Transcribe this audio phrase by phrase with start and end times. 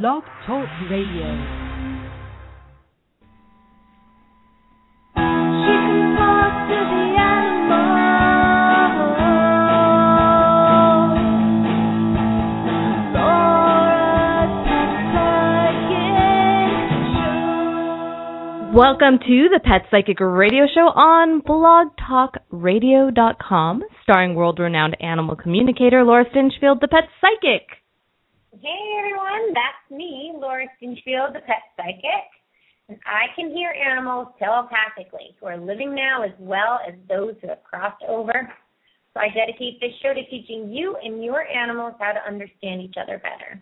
[0.00, 1.28] Blog Talk Radio.
[18.72, 26.80] Welcome to the Pet Psychic Radio Show on blogtalkradio.com, starring world-renowned animal communicator Laura Stinchfield,
[26.80, 27.81] the Pet Psychic.
[28.62, 32.30] Hey everyone, that's me, Laura Stinchfield, the Pet Psychic,
[32.88, 37.48] and I can hear animals telepathically who are living now as well as those who
[37.48, 38.48] have crossed over.
[39.14, 42.94] So I dedicate this show to teaching you and your animals how to understand each
[43.02, 43.60] other better.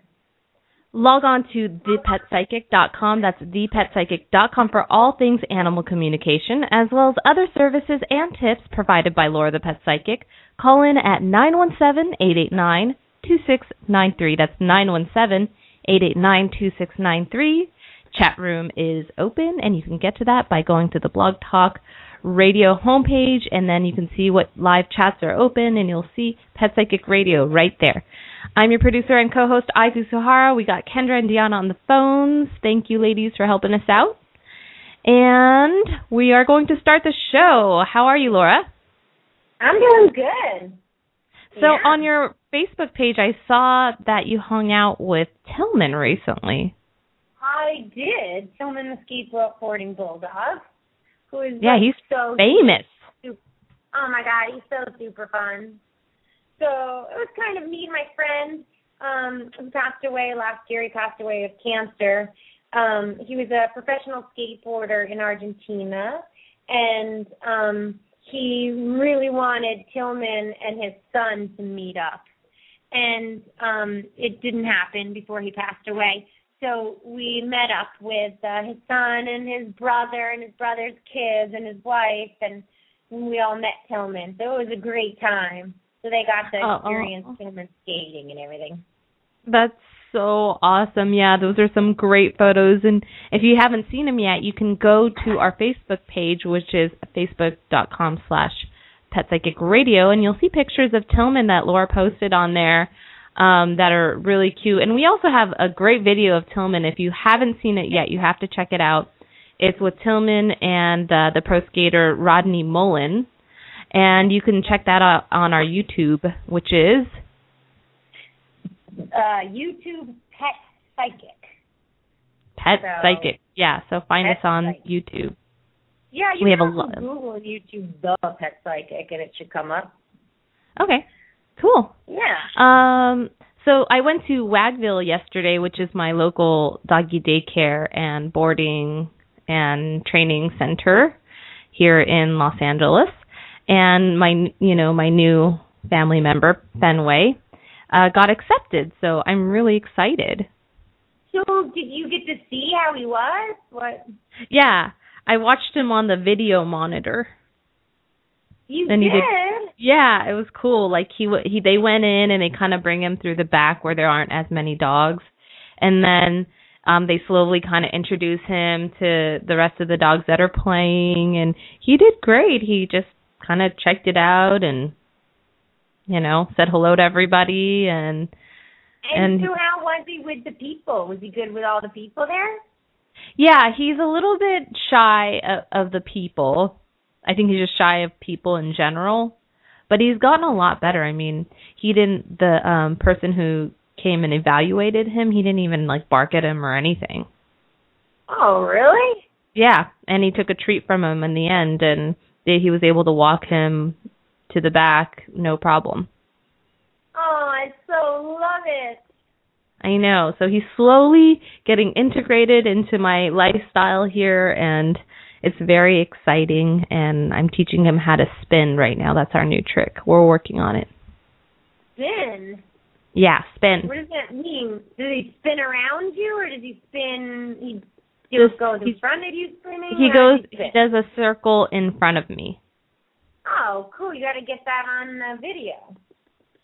[0.93, 3.23] Log on to thepetpsychic.com.
[3.23, 9.15] That's thepetpsychic.com for all things animal communication, as well as other services and tips provided
[9.15, 10.27] by Laura the Pet Psychic.
[10.60, 11.23] Call in at
[13.24, 14.37] 917-889-2693.
[14.37, 14.60] That's
[15.88, 17.69] 917-889-2693.
[18.12, 21.35] Chat room is open, and you can get to that by going to the Blog
[21.48, 21.79] Talk
[22.23, 26.37] Radio homepage, and then you can see what live chats are open, and you'll see
[26.54, 28.04] Pet Psychic Radio right there.
[28.57, 30.54] I'm your producer and co-host, Ai Kusuhara.
[30.57, 32.48] We got Kendra and Deanna on the phones.
[32.63, 34.18] Thank you, ladies, for helping us out.
[35.04, 37.85] And we are going to start the show.
[37.91, 38.60] How are you, Laura?
[39.60, 40.73] I'm doing good.
[41.60, 41.79] So Yeah.
[41.85, 46.74] on your Facebook page, I saw that you hung out with Tillman recently.
[47.40, 48.51] I did.
[48.59, 50.59] Tillman the skateboarding bulldog,
[51.30, 52.84] who is Yeah, like, he's so Famous.
[53.92, 55.80] Oh my god, he's so super fun.
[56.59, 56.66] So
[57.10, 58.64] it was kind of me and my friend
[59.01, 60.82] um who passed away last year.
[60.82, 62.32] He passed away of cancer.
[62.73, 66.20] Um, he was a professional skateboarder in Argentina
[66.69, 68.00] and um
[68.31, 72.20] he really wanted Tillman and his son to meet up.
[72.93, 76.27] And um it didn't happen before he passed away.
[76.60, 81.55] So we met up with uh, his son and his brother and his brother's kids
[81.55, 82.62] and his wife and
[83.10, 84.37] we all met Tillman.
[84.38, 85.75] So it was a great time.
[86.03, 87.37] So they got to Oh, experience oh.
[87.37, 88.84] Tillman skating and everything.
[89.47, 89.72] That's
[90.12, 91.12] so awesome.
[91.12, 92.81] Yeah, those are some great photos.
[92.84, 96.75] And if you haven't seen them yet, you can go to our Facebook page, which
[96.75, 98.53] is facebook.com slash
[99.10, 102.88] Pet Psychic Radio, and you'll see pictures of Tillman that Laura posted on there
[103.37, 104.82] um, that are really cute.
[104.82, 106.84] And we also have a great video of Tillman.
[106.84, 109.09] If you haven't seen it yet, you have to check it out.
[109.59, 113.26] It's with Tillman and uh, the pro skater Rodney Mullen.
[113.93, 117.06] And you can check that out on our YouTube, which is
[118.99, 120.54] Uh YouTube Pet
[120.97, 121.37] Psychic.
[122.56, 123.41] Pet So- Psychic.
[123.56, 124.84] Yeah, so find us on Psychic.
[125.06, 125.37] YouTube.
[126.12, 129.50] Yeah, you We can have a lot Google YouTube the Pet Psychic and it should
[129.50, 129.94] come up.
[130.81, 131.06] Okay,
[131.60, 131.94] cool.
[132.09, 132.37] Yeah.
[132.56, 133.31] Um,
[133.65, 139.10] so I went to Wagville yesterday, which is my local doggy daycare and boarding
[139.47, 141.16] and training center
[141.70, 143.10] here in Los Angeles,
[143.69, 147.38] and my you know my new family member Fenway
[147.93, 150.47] uh, got accepted, so I'm really excited.
[151.32, 153.56] So did you get to see how he was?
[153.70, 154.06] What
[154.49, 154.91] Yeah,
[155.32, 157.28] I watched him on the video monitor.
[158.66, 159.20] you And he did?
[159.20, 160.91] did- Yeah, it was cool.
[160.91, 163.82] Like he he they went in and they kind of bring him through the back
[163.84, 165.22] where there aren't as many dogs,
[165.80, 166.46] and then
[166.84, 170.52] um they slowly kind of introduce him to the rest of the dogs that are
[170.64, 171.54] playing, and
[171.86, 172.60] he did great.
[172.62, 173.08] He just
[173.46, 174.92] kind of checked it out and
[176.06, 178.28] you know said hello to everybody and
[179.14, 181.06] And, and- so how was he with the people?
[181.08, 182.52] Was he good with all the people there?
[183.37, 186.81] Yeah, he's a little bit shy of, of the people.
[187.26, 189.37] I think he's just shy of people in general.
[189.88, 191.03] But he's gotten a lot better.
[191.03, 193.72] I mean, he didn't the um person who
[194.03, 197.26] came and evaluated him, he didn't even like bark at him or anything.
[198.28, 199.25] Oh, really?
[199.54, 202.15] Yeah, and he took a treat from him in the end and
[202.47, 203.97] they, he was able to walk him
[204.53, 206.09] to the back no problem.
[207.15, 208.99] Oh, I so love it.
[209.82, 210.32] I know.
[210.38, 214.99] So he's slowly getting integrated into my lifestyle here and
[215.43, 219.14] it's very exciting and I'm teaching him how to spin right now.
[219.14, 219.96] That's our new trick.
[220.05, 220.88] We're working on it.
[221.94, 222.62] Spin.
[223.14, 223.82] Yeah, spin.
[223.87, 224.81] What does that mean?
[224.99, 227.56] Does he spin around you, or does he spin?
[228.31, 229.96] He Just- goes in front of you spinning.
[229.99, 230.70] He goes he spin?
[230.72, 232.60] does a circle in front of me.
[233.46, 234.14] Oh, cool!
[234.14, 235.96] You got to get that on the video.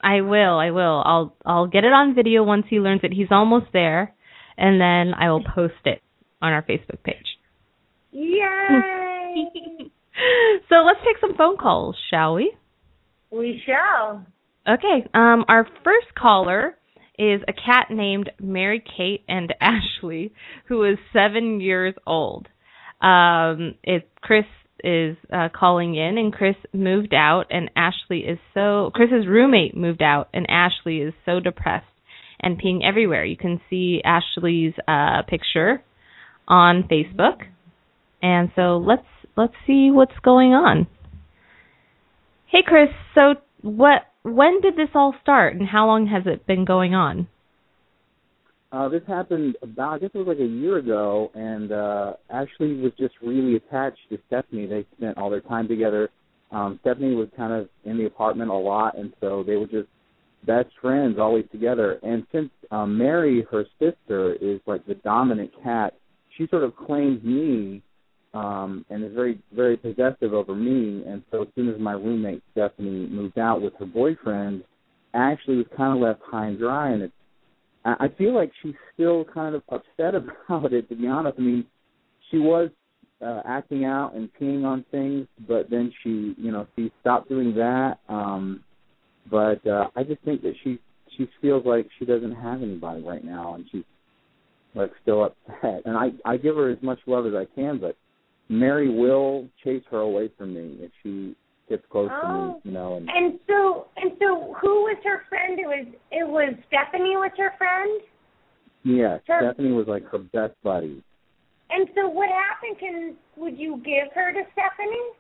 [0.01, 1.03] I will, I will.
[1.05, 3.13] I'll I'll get it on video once he learns it.
[3.13, 4.15] He's almost there
[4.57, 6.03] and then I will post it
[6.41, 7.39] on our Facebook page.
[8.13, 8.41] Yay!
[10.69, 12.55] so let's take some phone calls, shall we?
[13.31, 14.25] we shall.
[14.69, 15.07] Okay.
[15.15, 16.77] Um, our first caller
[17.19, 20.33] is a cat named Mary Kate and Ashley,
[20.67, 22.49] who is seven years old.
[23.01, 24.45] Um, it Chris
[24.85, 30.03] is uh, calling in, and Chris moved out, and Ashley is so Chris's roommate moved
[30.03, 31.87] out, and Ashley is so depressed
[32.41, 33.25] and peeing everywhere.
[33.25, 35.83] You can see Ashley's uh, picture
[36.47, 37.43] on Facebook,
[38.23, 39.07] and so let's
[39.37, 40.87] let's see what's going on.
[42.47, 42.89] Hey, Chris.
[43.15, 44.03] So what?
[44.23, 47.29] When did this all start, and how long has it been going on?
[48.73, 52.75] Uh, this happened about, I guess it was like a year ago, and uh, Ashley
[52.75, 54.67] was just really attached to Stephanie.
[54.67, 56.11] They spent all their time together.
[56.51, 59.89] Um, Stephanie was kind of in the apartment a lot, and so they were just
[60.47, 61.99] best friends, always together.
[62.03, 65.95] And since um, Mary, her sister, is like the dominant cat,
[66.37, 67.83] she sort of claims me
[68.35, 71.05] um, and is very, very possessive over me.
[71.07, 74.65] And so as soon as my roommate Stephanie moved out with her boyfriend,
[75.15, 77.13] Ashley was kind of left high and dry, and it's
[78.01, 80.15] I feel like she's still kind of upset
[80.49, 80.89] about it.
[80.89, 81.65] To be honest, I mean,
[82.31, 82.71] she was
[83.25, 87.55] uh, acting out and peeing on things, but then she, you know, she stopped doing
[87.55, 87.99] that.
[88.09, 88.63] Um,
[89.31, 90.79] but uh, I just think that she
[91.17, 93.85] she feels like she doesn't have anybody right now, and she's
[94.75, 95.83] like still upset.
[95.85, 97.97] And I I give her as much love as I can, but
[98.49, 101.35] Mary will chase her away from me if she
[101.69, 102.21] gets close oh.
[102.21, 102.61] to me, oh.
[102.65, 102.97] you know.
[102.97, 105.59] And, and so and so, who was her friend?
[105.59, 108.01] It was it was Stephanie was her friend.
[108.85, 111.03] Yeah, her, Stephanie was like her best buddy.
[111.71, 112.79] And so, what happened?
[112.79, 115.11] Can would you give her to Stephanie?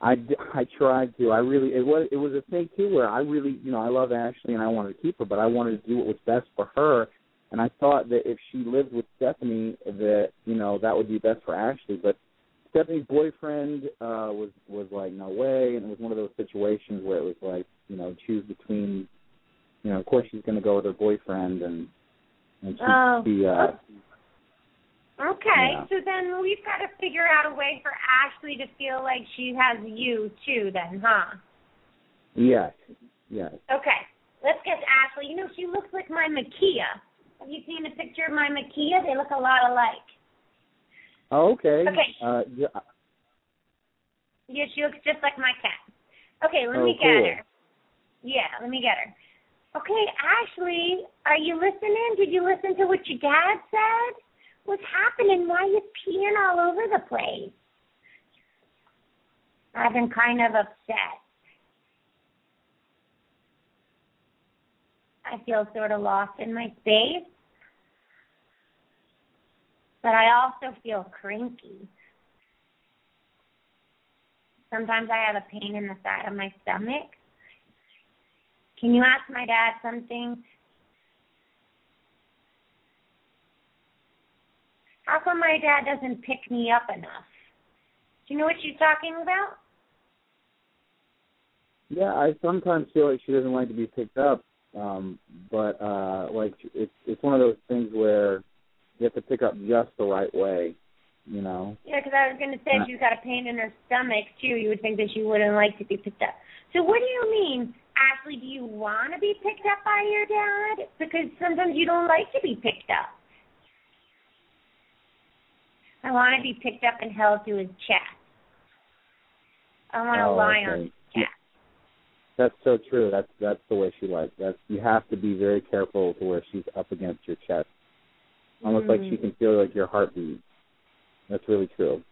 [0.00, 0.16] I,
[0.52, 1.30] I tried to.
[1.30, 3.88] I really it was it was a thing too where I really you know I
[3.88, 6.16] love Ashley and I wanted to keep her, but I wanted to do what was
[6.26, 7.08] best for her.
[7.52, 11.18] And I thought that if she lived with Stephanie, that you know that would be
[11.18, 11.96] best for Ashley.
[12.02, 12.16] But
[12.74, 17.04] Stephanie's boyfriend uh was was like no way, and it was one of those situations
[17.04, 19.08] where it was like you know choose between,
[19.84, 21.86] you know, of course she's going to go with her boyfriend, and
[22.62, 23.22] and she, oh.
[23.24, 23.72] she uh,
[25.20, 25.86] Okay, yeah.
[25.88, 29.54] so then we've got to figure out a way for Ashley to feel like she
[29.54, 31.36] has you too, then, huh?
[32.34, 32.72] Yes,
[33.30, 33.54] yes.
[33.70, 34.00] Okay,
[34.42, 35.30] let's get Ashley.
[35.30, 36.98] You know, she looks like my Makia.
[37.38, 39.06] Have you seen a picture of my Makia?
[39.06, 40.08] They look a lot alike.
[41.34, 41.84] Okay.
[41.88, 42.16] Okay.
[42.22, 42.68] Uh, yeah.
[44.46, 45.80] Yeah, she looks just like my cat.
[46.46, 47.08] Okay, let oh, me cool.
[47.08, 47.44] get her.
[48.22, 49.14] Yeah, let me get her.
[49.76, 52.14] Okay, Ashley, are you listening?
[52.16, 54.14] Did you listen to what your dad said?
[54.64, 55.48] What's happening?
[55.48, 57.50] Why are you peeing all over the place?
[59.74, 61.18] I've been kind of upset.
[65.24, 67.26] I feel sort of lost in my space
[70.04, 71.88] but I also feel cranky.
[74.70, 77.08] Sometimes I have a pain in the side of my stomach.
[78.78, 80.44] Can you ask my dad something?
[85.06, 87.24] How come my dad doesn't pick me up enough?
[88.28, 89.56] Do you know what she's talking about?
[91.88, 94.42] Yeah, I sometimes feel like she doesn't like to be picked up,
[94.78, 95.18] um,
[95.50, 98.42] but uh like it's it's one of those things where
[98.98, 100.74] you have to pick up just the right way,
[101.26, 101.76] you know.
[101.84, 104.26] Yeah, because I was going to say if she's got a pain in her stomach
[104.40, 106.34] too, you would think that she wouldn't like to be picked up.
[106.72, 108.36] So what do you mean, Ashley?
[108.36, 110.88] Do you want to be picked up by your dad?
[110.98, 113.10] Because sometimes you don't like to be picked up.
[116.04, 118.18] I want to be picked up and held to his chest.
[119.92, 120.70] I want to oh, lie okay.
[120.70, 121.40] on his chest.
[122.36, 123.10] That's so true.
[123.10, 124.32] That's that's the way she likes.
[124.38, 127.68] That's you have to be very careful to where she's up against your chest
[128.64, 128.88] almost mm.
[128.88, 129.20] like she mm.
[129.20, 130.40] can feel like your heartbeat.
[131.28, 132.02] That's really true.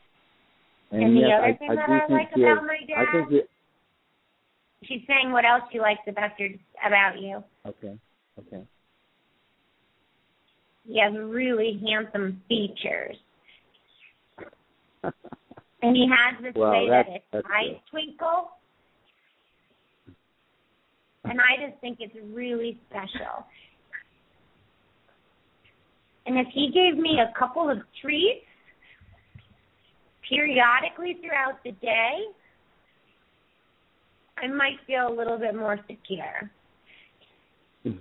[0.90, 3.06] And, and the yes, other I, thing I that I think like about my dad.
[3.08, 3.48] I think it,
[4.84, 6.50] She's saying what else she likes about your
[6.84, 7.42] about you.
[7.66, 7.96] Okay.
[8.38, 8.64] Okay.
[10.86, 13.16] He has really handsome features.
[15.04, 18.50] and he has this well, way that his eyes twinkle.
[21.24, 23.46] And I just think it's really special.
[26.26, 28.44] And if he gave me a couple of treats
[30.28, 32.18] periodically throughout the day,
[34.38, 36.50] I might feel a little bit more secure.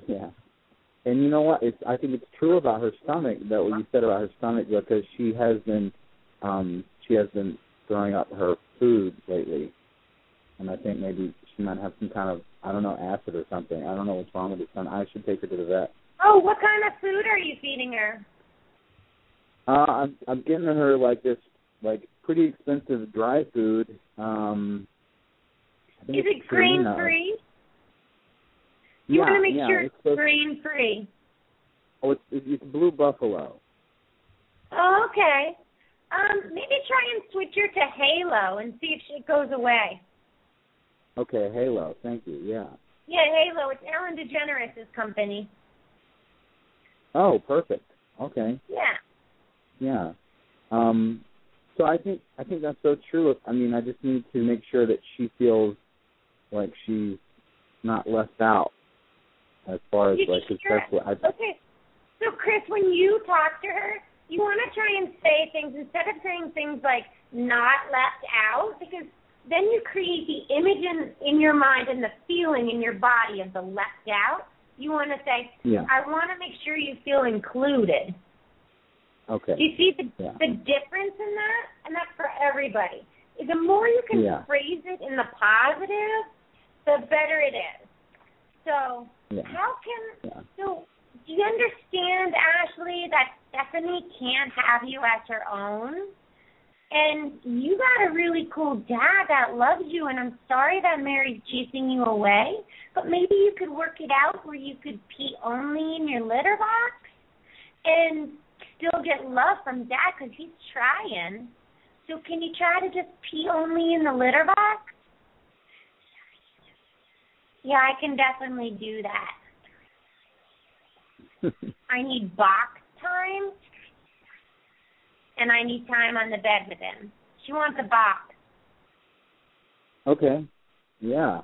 [0.07, 0.29] Yeah.
[1.05, 1.63] And you know what?
[1.63, 4.67] It's I think it's true about her stomach that what you said about her stomach
[4.69, 5.91] because she has been
[6.43, 9.73] um she has been throwing up her food lately.
[10.59, 13.45] And I think maybe she might have some kind of I don't know, acid or
[13.49, 13.85] something.
[13.85, 14.87] I don't know what's wrong with her son.
[14.87, 15.91] I should take her to the vet.
[16.23, 18.25] Oh, what kind of food are you feeding her?
[19.67, 21.37] Uh, I'm I'm getting her like this
[21.81, 23.97] like pretty expensive dry food.
[24.17, 24.87] Um,
[26.07, 27.37] Is it grain free?
[29.07, 31.07] You yeah, want to make yeah, sure it's it's grain free.
[32.03, 33.59] Oh, it's, it's blue buffalo.
[34.71, 35.57] Oh, okay.
[36.11, 40.01] Um, maybe try and switch her to Halo and see if it goes away.
[41.17, 41.95] Okay, Halo.
[42.03, 42.37] Thank you.
[42.43, 42.67] Yeah.
[43.07, 43.69] Yeah, Halo.
[43.69, 45.49] It's Ellen DeGeneres' company.
[47.15, 47.83] Oh, perfect.
[48.19, 48.59] Okay.
[48.69, 48.93] Yeah.
[49.79, 50.13] Yeah.
[50.71, 51.23] Um
[51.77, 53.35] so I think I think that's so true.
[53.45, 55.75] I mean, I just need to make sure that she feels
[56.51, 57.17] like she's
[57.83, 58.71] not left out
[59.67, 60.81] as far as You like sure?
[61.05, 61.59] that's Okay.
[62.19, 63.93] So, Chris, when you talk to her,
[64.29, 68.79] you want to try and say things instead of saying things like "not left out,"
[68.79, 69.07] because
[69.49, 73.41] then you create the image in in your mind and the feeling in your body
[73.41, 74.47] of the left out.
[74.77, 75.85] You want to say, Yeah.
[75.89, 78.13] "I want to make sure you feel included."
[79.29, 79.55] Okay.
[79.55, 80.33] Do you see the Yeah.
[80.39, 81.65] the difference in that?
[81.85, 83.05] And that's for everybody.
[83.39, 84.43] The more you can Yeah.
[84.43, 86.25] phrase it in the positive,
[86.85, 87.87] the better it is.
[88.65, 89.43] So Yeah.
[89.45, 90.85] how can so
[91.25, 96.07] do you understand, Ashley, that Stephanie can't have you as her own?
[96.93, 101.41] And you got a really cool dad that loves you, and I'm sorry that Mary's
[101.49, 102.55] chasing you away,
[102.93, 106.57] but maybe you could work it out where you could pee only in your litter
[106.59, 106.93] box
[107.85, 108.31] and
[108.77, 111.47] still get love from dad because he's trying.
[112.09, 114.81] So can you try to just pee only in the litter box?
[117.63, 119.31] Yeah, I can definitely do that.
[121.89, 123.51] I need box time,
[125.41, 127.11] and I need time on the bed with him.
[127.45, 128.21] She wants a box.
[130.07, 130.45] okay.
[130.99, 131.41] Yeah.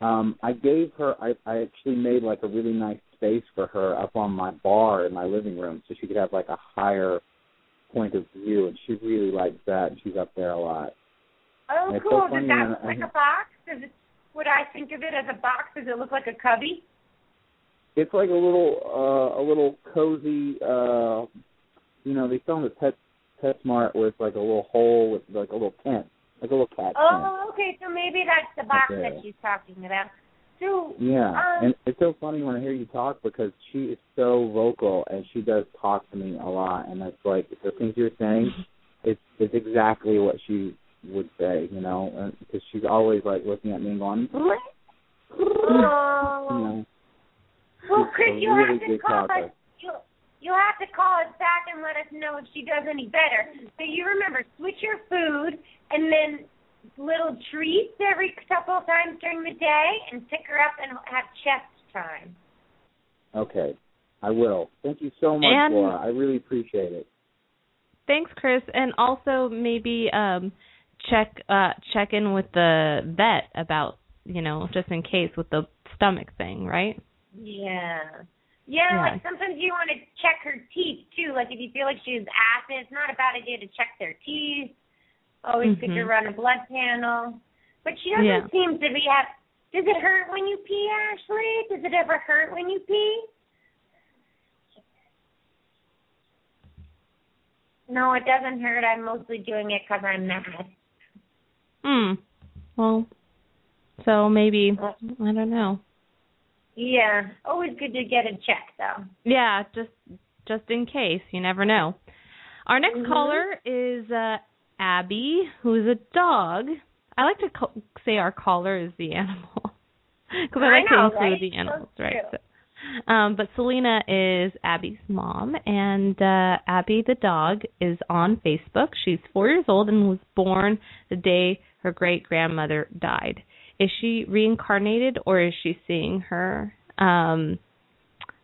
[0.00, 3.94] Um I gave her I I actually made like a really nice space for her
[3.98, 7.20] up on my bar in my living room so she could have like a higher
[7.92, 10.92] point of view and she really likes that and she's up there a lot.
[11.70, 12.26] Oh, so cool.
[12.30, 13.46] funny Does that look I- like a box?
[13.66, 13.92] Does it,
[14.34, 15.64] would I think of it as a box?
[15.74, 16.82] Does it look like a cubby?
[17.96, 21.24] It's like a little uh a little cozy uh
[22.04, 22.94] you know, they sell them at Pet
[23.42, 26.06] PetSmart it's like a little hole with like a little tent.
[26.40, 26.96] Like a little cat tent.
[26.98, 27.78] Oh, okay.
[27.82, 29.02] So maybe that's the box Okay.
[29.02, 30.06] that she's talking about.
[30.58, 33.98] So, Yeah, um, and it's so funny when I hear you talk because she is
[34.16, 37.94] so vocal and she does talk to me a lot, and that's like the things
[37.96, 38.52] you're saying.
[39.04, 43.80] It's it's exactly what she would say, you know, because she's always like looking at
[43.80, 44.48] me and going, you
[45.38, 46.46] oh.
[46.50, 46.86] know.
[47.88, 49.50] Well, Chris, you'll really have to call us.
[50.46, 53.06] You'll, you'll have to call us back and let us know if she does any
[53.06, 53.50] better.
[53.78, 55.58] So you remember, switch your food
[55.90, 56.46] and then
[56.96, 61.24] little treats every couple of times during the day, and pick her up and have
[61.42, 62.36] chest time.
[63.34, 63.76] Okay,
[64.22, 64.70] I will.
[64.82, 65.96] Thank you so much, And- Laura.
[65.96, 67.06] I really appreciate it.
[68.06, 70.52] Thanks, Chris, and also maybe um
[71.10, 75.66] check uh check in with the vet about you know just in case with the
[75.96, 77.02] stomach thing, right?
[77.36, 77.98] Yeah.
[78.66, 79.00] Yeah, Yeah.
[79.12, 81.32] like sometimes you want to check her teeth too.
[81.32, 83.94] Like if you feel like she has acid, it's not a bad idea to check
[83.98, 84.74] their teeth.
[85.44, 86.08] Always good to Mhm.
[86.08, 87.40] run a blood panel.
[87.84, 88.46] But she doesn't Yeah.
[88.48, 89.28] seem to be have.
[89.72, 91.66] Does it hurt when you pee, Ashley?
[91.70, 93.26] Does it ever hurt when you pee?
[97.88, 98.84] No, it doesn't hurt.
[98.84, 100.44] I'm mostly doing it because I'm mad.
[101.84, 102.14] Hmm.
[102.74, 103.06] Well,
[104.04, 105.78] so maybe I don't know.
[106.76, 109.04] Yeah, always good to get it checked though.
[109.24, 109.90] Yeah, just
[110.46, 111.94] just in case, you never know.
[112.66, 113.06] Our next Mhm.
[113.08, 114.38] caller is uh
[114.78, 116.68] Abby, who is a dog.
[117.16, 117.50] I like to
[118.04, 119.72] say our caller is the animal
[120.30, 121.40] because I I like know, to include right?
[121.40, 122.16] the animals, right?
[122.30, 122.38] So,
[123.12, 128.88] um, but Selena is Abby's mom, and uh, Abby the dog is on Facebook.
[129.04, 130.78] She's four years old and was born
[131.08, 133.42] the day her great grandmother died.
[133.78, 136.72] Is she reincarnated or is she seeing her?
[136.98, 137.58] Um,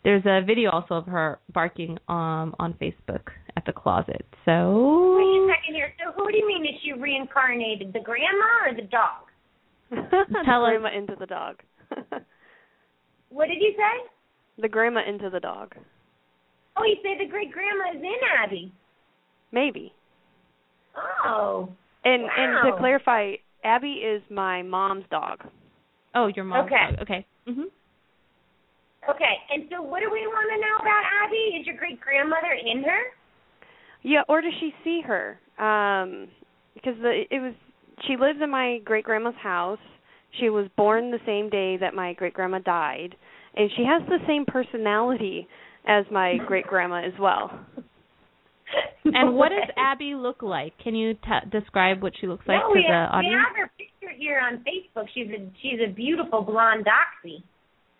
[0.04, 4.26] there's a video also of her barking um, on Facebook at the closet.
[4.44, 5.92] So Wait a So second here.
[6.04, 7.92] So who do you mean is she reincarnated?
[7.92, 9.30] The grandma or the dog?
[9.90, 11.56] the Tell us- grandma into the dog.
[13.30, 14.08] What did you say?
[14.60, 15.74] the grandma into the dog.
[16.76, 18.72] Oh, you say the great grandma is in Abby.
[19.50, 19.94] Maybe.
[21.24, 21.70] Oh.
[22.04, 23.32] And and to clarify,
[23.64, 25.40] Abby is my mom's dog.
[26.14, 26.96] oh, your mom's Okay.
[26.96, 27.02] dog.
[27.02, 27.26] Okay.
[27.48, 27.64] Mhm.
[29.08, 29.34] Okay.
[29.50, 31.56] And so what do we want to know about Abby?
[31.58, 33.00] Is your great grandmother in her?
[34.02, 35.38] Yeah, or does she see her?
[35.58, 36.28] Um
[36.74, 37.54] because the it was
[38.06, 39.78] she lives in my great grandma's house.
[40.40, 43.14] She was born the same day that my great grandma died,
[43.54, 45.46] and she has the same personality
[45.86, 47.50] as my great grandma as well.
[49.04, 50.72] And what does Abby look like?
[50.78, 53.56] Can you t- describe what she looks like no, to we the have, we have
[53.56, 55.06] her picture here on Facebook.
[55.12, 57.42] She's a she's a beautiful blonde doxy.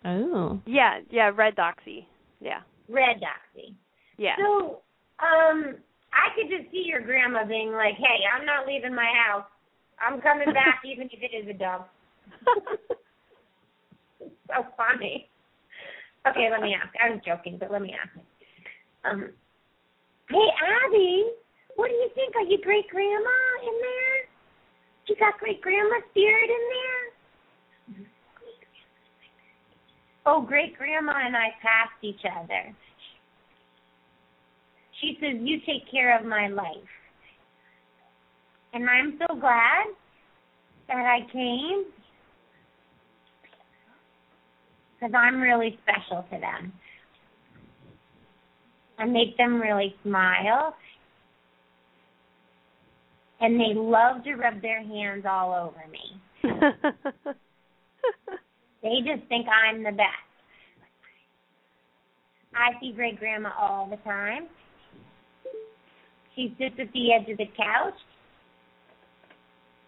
[0.05, 0.59] Oh.
[0.65, 2.05] Yeah, yeah, red doxy.
[2.39, 2.61] Yeah.
[2.89, 3.73] Red doxy.
[4.17, 4.35] Yeah.
[4.37, 4.81] So,
[5.19, 5.75] um,
[6.11, 9.45] I could just see your grandma being like, "Hey, I'm not leaving my house.
[9.99, 11.83] I'm coming back, even if it is a dog."
[14.19, 15.29] so funny.
[16.27, 16.93] Okay, let me ask.
[17.03, 18.11] I was joking, but let me ask.
[19.03, 19.31] Um,
[20.29, 20.49] hey,
[20.85, 21.25] Abby,
[21.75, 22.35] what do you think?
[22.35, 24.33] Are you great grandma in there?
[25.07, 28.07] You got great grandma spirit in there?
[30.25, 32.73] Oh, great grandma and I passed each other.
[35.01, 36.77] She says, You take care of my life.
[38.73, 39.87] And I'm so glad
[40.87, 41.85] that I came
[44.95, 46.71] because I'm really special to them.
[48.99, 50.75] I make them really smile.
[53.41, 56.21] And they love to rub their hands all over me.
[58.83, 60.29] they just think I'm the best.
[62.55, 64.47] I see great grandma all the time.
[66.35, 67.93] She sits at the edge of the couch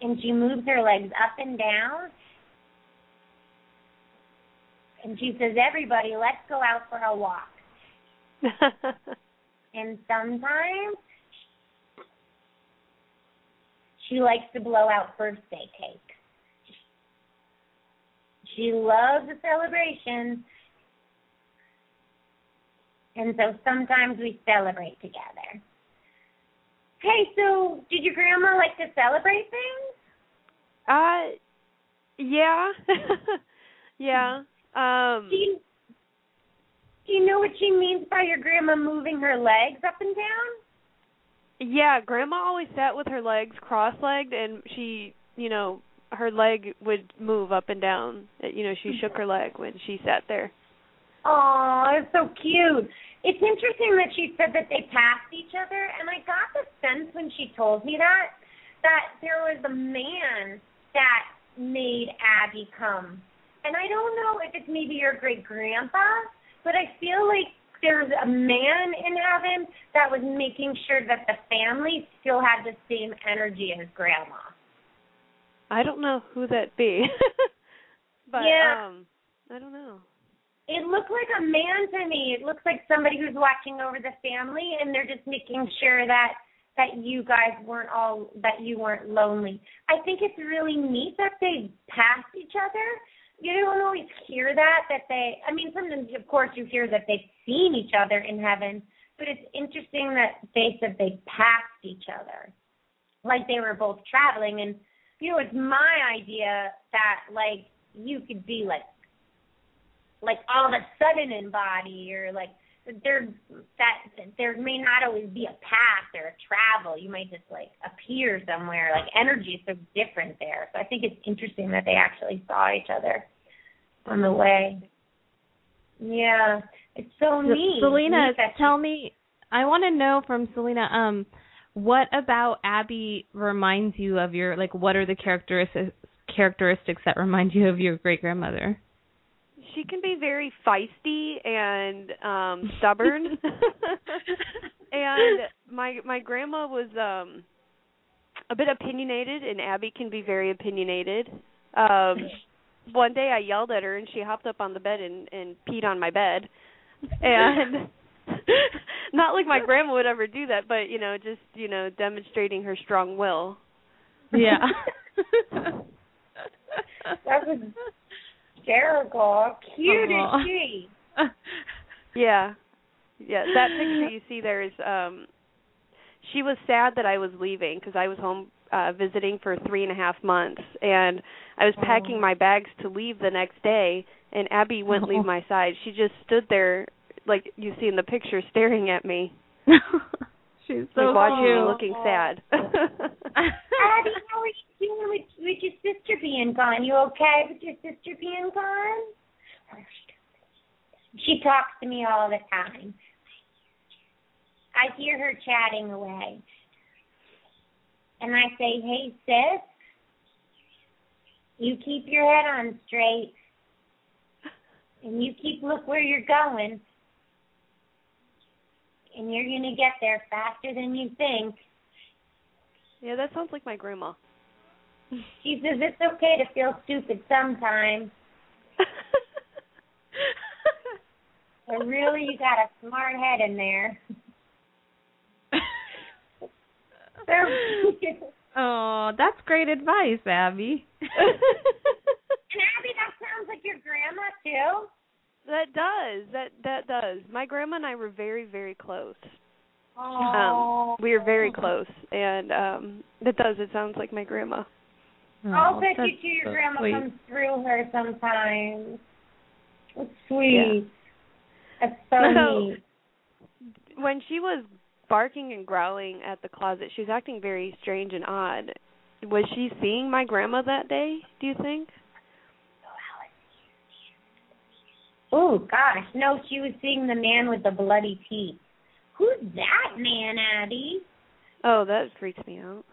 [0.02, 2.10] and she moves her legs up and down.
[5.04, 7.55] And she says, Everybody, let's go out for a walk.
[9.74, 10.98] and sometimes
[14.10, 16.00] she likes to blow out birthday cake.
[18.56, 20.44] She loves the celebration.
[23.16, 25.62] And so sometimes we celebrate together.
[27.02, 29.96] Hey, so did your grandma like to celebrate things?
[30.88, 31.38] Uh
[32.18, 32.72] yeah.
[33.98, 34.42] yeah.
[34.76, 35.60] Um you,
[37.06, 41.72] do you know what she means by your grandma moving her legs up and down?
[41.74, 45.82] Yeah, grandma always sat with her legs cross-legged and she, you know,
[46.12, 48.28] her leg would move up and down.
[48.42, 50.52] You know, she shook her leg when she sat there.
[51.26, 52.90] Oh, it's so cute.
[53.24, 57.10] It's interesting that she said that they passed each other, and I got the sense
[57.14, 58.38] when she told me that
[58.86, 60.62] that there was a man
[60.94, 61.24] that
[61.58, 63.20] made Abby come.
[63.66, 66.06] And I don't know if it's maybe your great grandpa,
[66.66, 71.38] but I feel like there's a man in heaven that was making sure that the
[71.48, 74.42] family still had the same energy as grandma.
[75.70, 77.06] I don't know who that be.
[78.32, 78.88] but Yeah.
[78.88, 79.06] um
[79.50, 80.02] I don't know.
[80.68, 82.36] It looked like a man to me.
[82.40, 86.34] It looks like somebody who's watching over the family and they're just making sure that
[86.78, 89.62] that you guys weren't all that you weren't lonely.
[89.88, 92.88] I think it's really neat that they passed each other.
[93.40, 97.06] You don't always hear that that they I mean sometimes of course you hear that
[97.08, 98.82] they've seen each other in heaven,
[99.18, 102.54] but it's interesting that they said they passed each other.
[103.24, 104.76] Like they were both traveling and
[105.20, 108.84] you know, it's my idea that like you could be like
[110.22, 112.50] like all of a sudden in body or like
[113.04, 113.28] there
[113.78, 116.98] that there may not always be a path or a travel.
[116.98, 118.92] You might just like appear somewhere.
[118.94, 120.70] Like energy is so different there.
[120.74, 123.26] So I think it's interesting that they actually saw each other
[124.06, 124.90] on the way.
[126.00, 126.62] Yeah.
[126.96, 127.80] It's so neat.
[127.82, 129.14] Selena, Neat tell me.
[129.52, 130.82] I want to know from Selena.
[130.82, 131.26] Um,
[131.74, 134.74] what about Abby reminds you of your like?
[134.74, 135.92] What are the characteristics
[136.34, 138.80] characteristics that remind you of your great grandmother?
[139.76, 143.26] She can be very feisty and um stubborn.
[144.92, 147.44] and my my grandma was um
[148.50, 151.30] a bit opinionated and Abby can be very opinionated.
[151.76, 152.18] Um
[152.94, 155.56] one day I yelled at her and she hopped up on the bed and and
[155.68, 156.48] peed on my bed.
[157.22, 157.90] And
[159.14, 162.64] not like my grandma would ever do that, but you know, just, you know, demonstrating
[162.64, 163.58] her strong will.
[164.32, 164.58] Yeah.
[167.26, 167.60] That was
[168.66, 169.56] hysterical.
[169.76, 170.40] Cute Aw.
[170.40, 170.88] is she?
[172.16, 172.54] Yeah.
[173.20, 175.26] Yeah, that picture you see there is um
[176.34, 179.84] she was sad that I was leaving because I was home uh visiting for three
[179.84, 181.22] and a half months and
[181.58, 182.22] I was packing Oh.
[182.22, 185.74] my bags to leave the next day and Abby wouldn't leave my side.
[185.84, 186.88] She just stood there
[187.28, 189.34] like you see in the picture staring at me.
[190.68, 191.58] She's so like watching cute.
[191.58, 192.42] me looking sad.
[192.52, 196.84] Abby, how are you doing with, with your sister being gone?
[196.84, 199.84] You okay with your sister being gone?
[201.26, 202.94] She talks to me all the time.
[204.76, 206.42] I hear her chatting away.
[208.22, 209.62] And I say, hey, sis,
[211.58, 213.34] you keep your head on straight.
[215.04, 216.80] And you keep look where you're going.
[219.18, 221.56] And you're going to get there faster than you think.
[223.02, 224.14] yeah, that sounds like my grandma.
[225.44, 228.10] She says it's okay to feel stupid sometimes.
[231.68, 234.00] but really, you got a smart head in there.
[238.58, 240.86] oh, that's great advice, Abby.
[241.02, 244.88] and Abby, that sounds like your grandma too.
[245.48, 246.24] That does.
[246.32, 247.20] That that does.
[247.32, 249.16] My grandma and I were very very close.
[249.98, 250.96] Oh.
[250.98, 253.56] Um, we were very close, and um it does.
[253.60, 254.64] It sounds like my grandma.
[255.46, 256.28] Oh, I'll bet you too.
[256.28, 256.94] Your so grandma sweet.
[256.94, 259.00] comes through her sometimes.
[259.96, 260.88] It's sweet.
[261.82, 261.88] Yeah.
[261.88, 262.84] That's so So- neat.
[263.98, 264.66] When she was
[265.08, 268.74] barking and growling at the closet, she was acting very strange and odd.
[269.24, 271.20] Was she seeing my grandma that day?
[271.40, 271.90] Do you think?
[275.38, 278.56] Oh gosh, no, she was seeing the man with the bloody teeth.
[279.18, 281.02] Who's that man, Abby?
[281.66, 282.86] Oh, that freaks me out.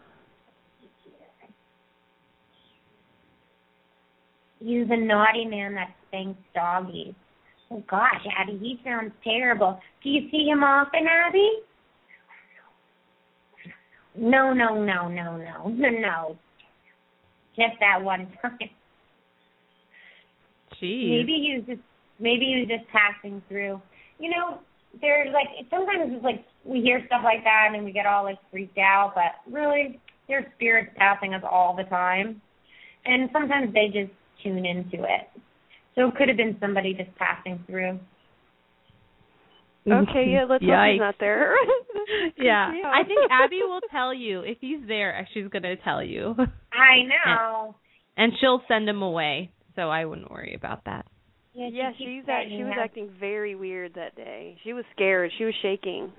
[4.59, 7.13] He's a naughty man that spanks doggies.
[7.71, 9.79] Oh gosh, Abby, he sounds terrible.
[10.03, 11.49] Do you see him often, Abby?
[14.17, 16.37] No, no, no, no, no, no, no.
[17.55, 18.57] Just that one time.
[20.81, 21.09] Jeez.
[21.09, 21.81] Maybe he was just
[22.23, 23.81] maybe he was just passing through.
[24.17, 24.59] You know,
[25.01, 28.39] there's like sometimes it's like we hear stuff like that and we get all like
[28.49, 32.41] freaked out, but really there's spirits passing us all the time.
[33.05, 35.27] And sometimes they just tune into it.
[35.95, 37.99] So it could have been somebody just passing through.
[39.85, 40.93] Okay, yeah, let's hope Yikes.
[40.93, 41.53] he's not there.
[42.37, 45.27] Yeah, Creeps I think Abby will tell you if he's there.
[45.33, 46.35] She's gonna tell you,
[46.71, 47.75] I know.
[48.17, 49.51] and she'll send him away.
[49.75, 51.05] So I wouldn't worry about that.
[51.53, 52.83] Yeah, she Yeah, keeps she's act, she was that.
[52.85, 54.57] acting very weird that day.
[54.63, 55.31] She was scared.
[55.37, 56.11] She was shaking.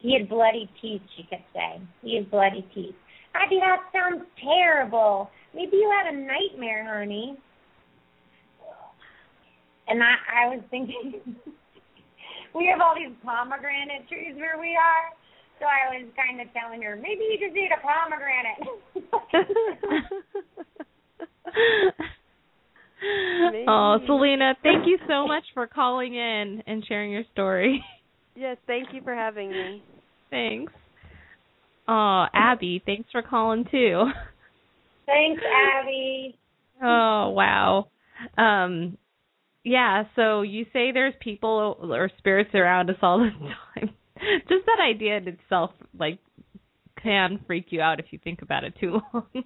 [0.00, 1.88] He had bloody teeth, she kept saying.
[2.02, 2.94] He had bloody teeth.
[3.34, 5.30] Abby, that sounds terrible.
[5.54, 7.36] Maybe you had a nightmare, honey.
[9.88, 11.20] And I, I was thinking,
[12.54, 15.12] we have all these pomegranate trees where we are.
[15.58, 18.62] So I was kind of telling her, maybe you just eat a pomegranate.
[23.68, 27.84] oh, Selena, thank you so much for calling in and sharing your story.
[28.36, 29.82] yes, thank you for having me.
[30.30, 30.72] thanks.
[31.86, 34.04] Oh, Abby, thanks for calling too.
[35.06, 35.42] Thanks,
[35.80, 36.36] Abby.
[36.82, 37.88] Oh, wow.
[38.36, 38.98] Um
[39.64, 43.90] yeah, so you say there's people or spirits around us all the time.
[44.48, 46.18] Just that idea in itself like
[47.02, 49.44] can freak you out if you think about it too long.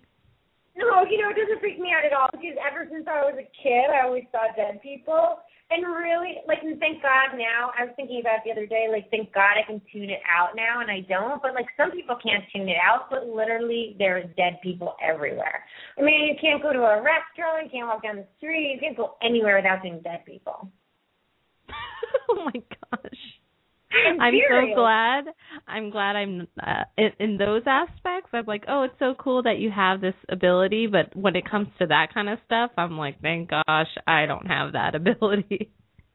[0.93, 3.41] No, you know, it doesn't freak me out at all because ever since I was
[3.41, 5.41] a kid, I always saw dead people.
[5.73, 8.93] And really, like, and thank God now, I was thinking about it the other day,
[8.93, 11.41] like, thank God I can tune it out now, and I don't.
[11.41, 15.65] But, like, some people can't tune it out, but literally, there's dead people everywhere.
[15.97, 18.81] I mean, you can't go to a restaurant, you can't walk down the street, you
[18.85, 20.69] can't go anywhere without seeing dead people.
[22.29, 22.61] oh my
[22.93, 23.23] gosh.
[24.21, 25.25] I'm, so glad.
[25.69, 28.31] I'm glad I'm uh, in, in those aspects.
[28.33, 31.69] I'm like, oh, it's so cool that you have this ability, but when it comes
[31.79, 35.71] to that kind of stuff, I'm like, thank gosh, I don't have that ability.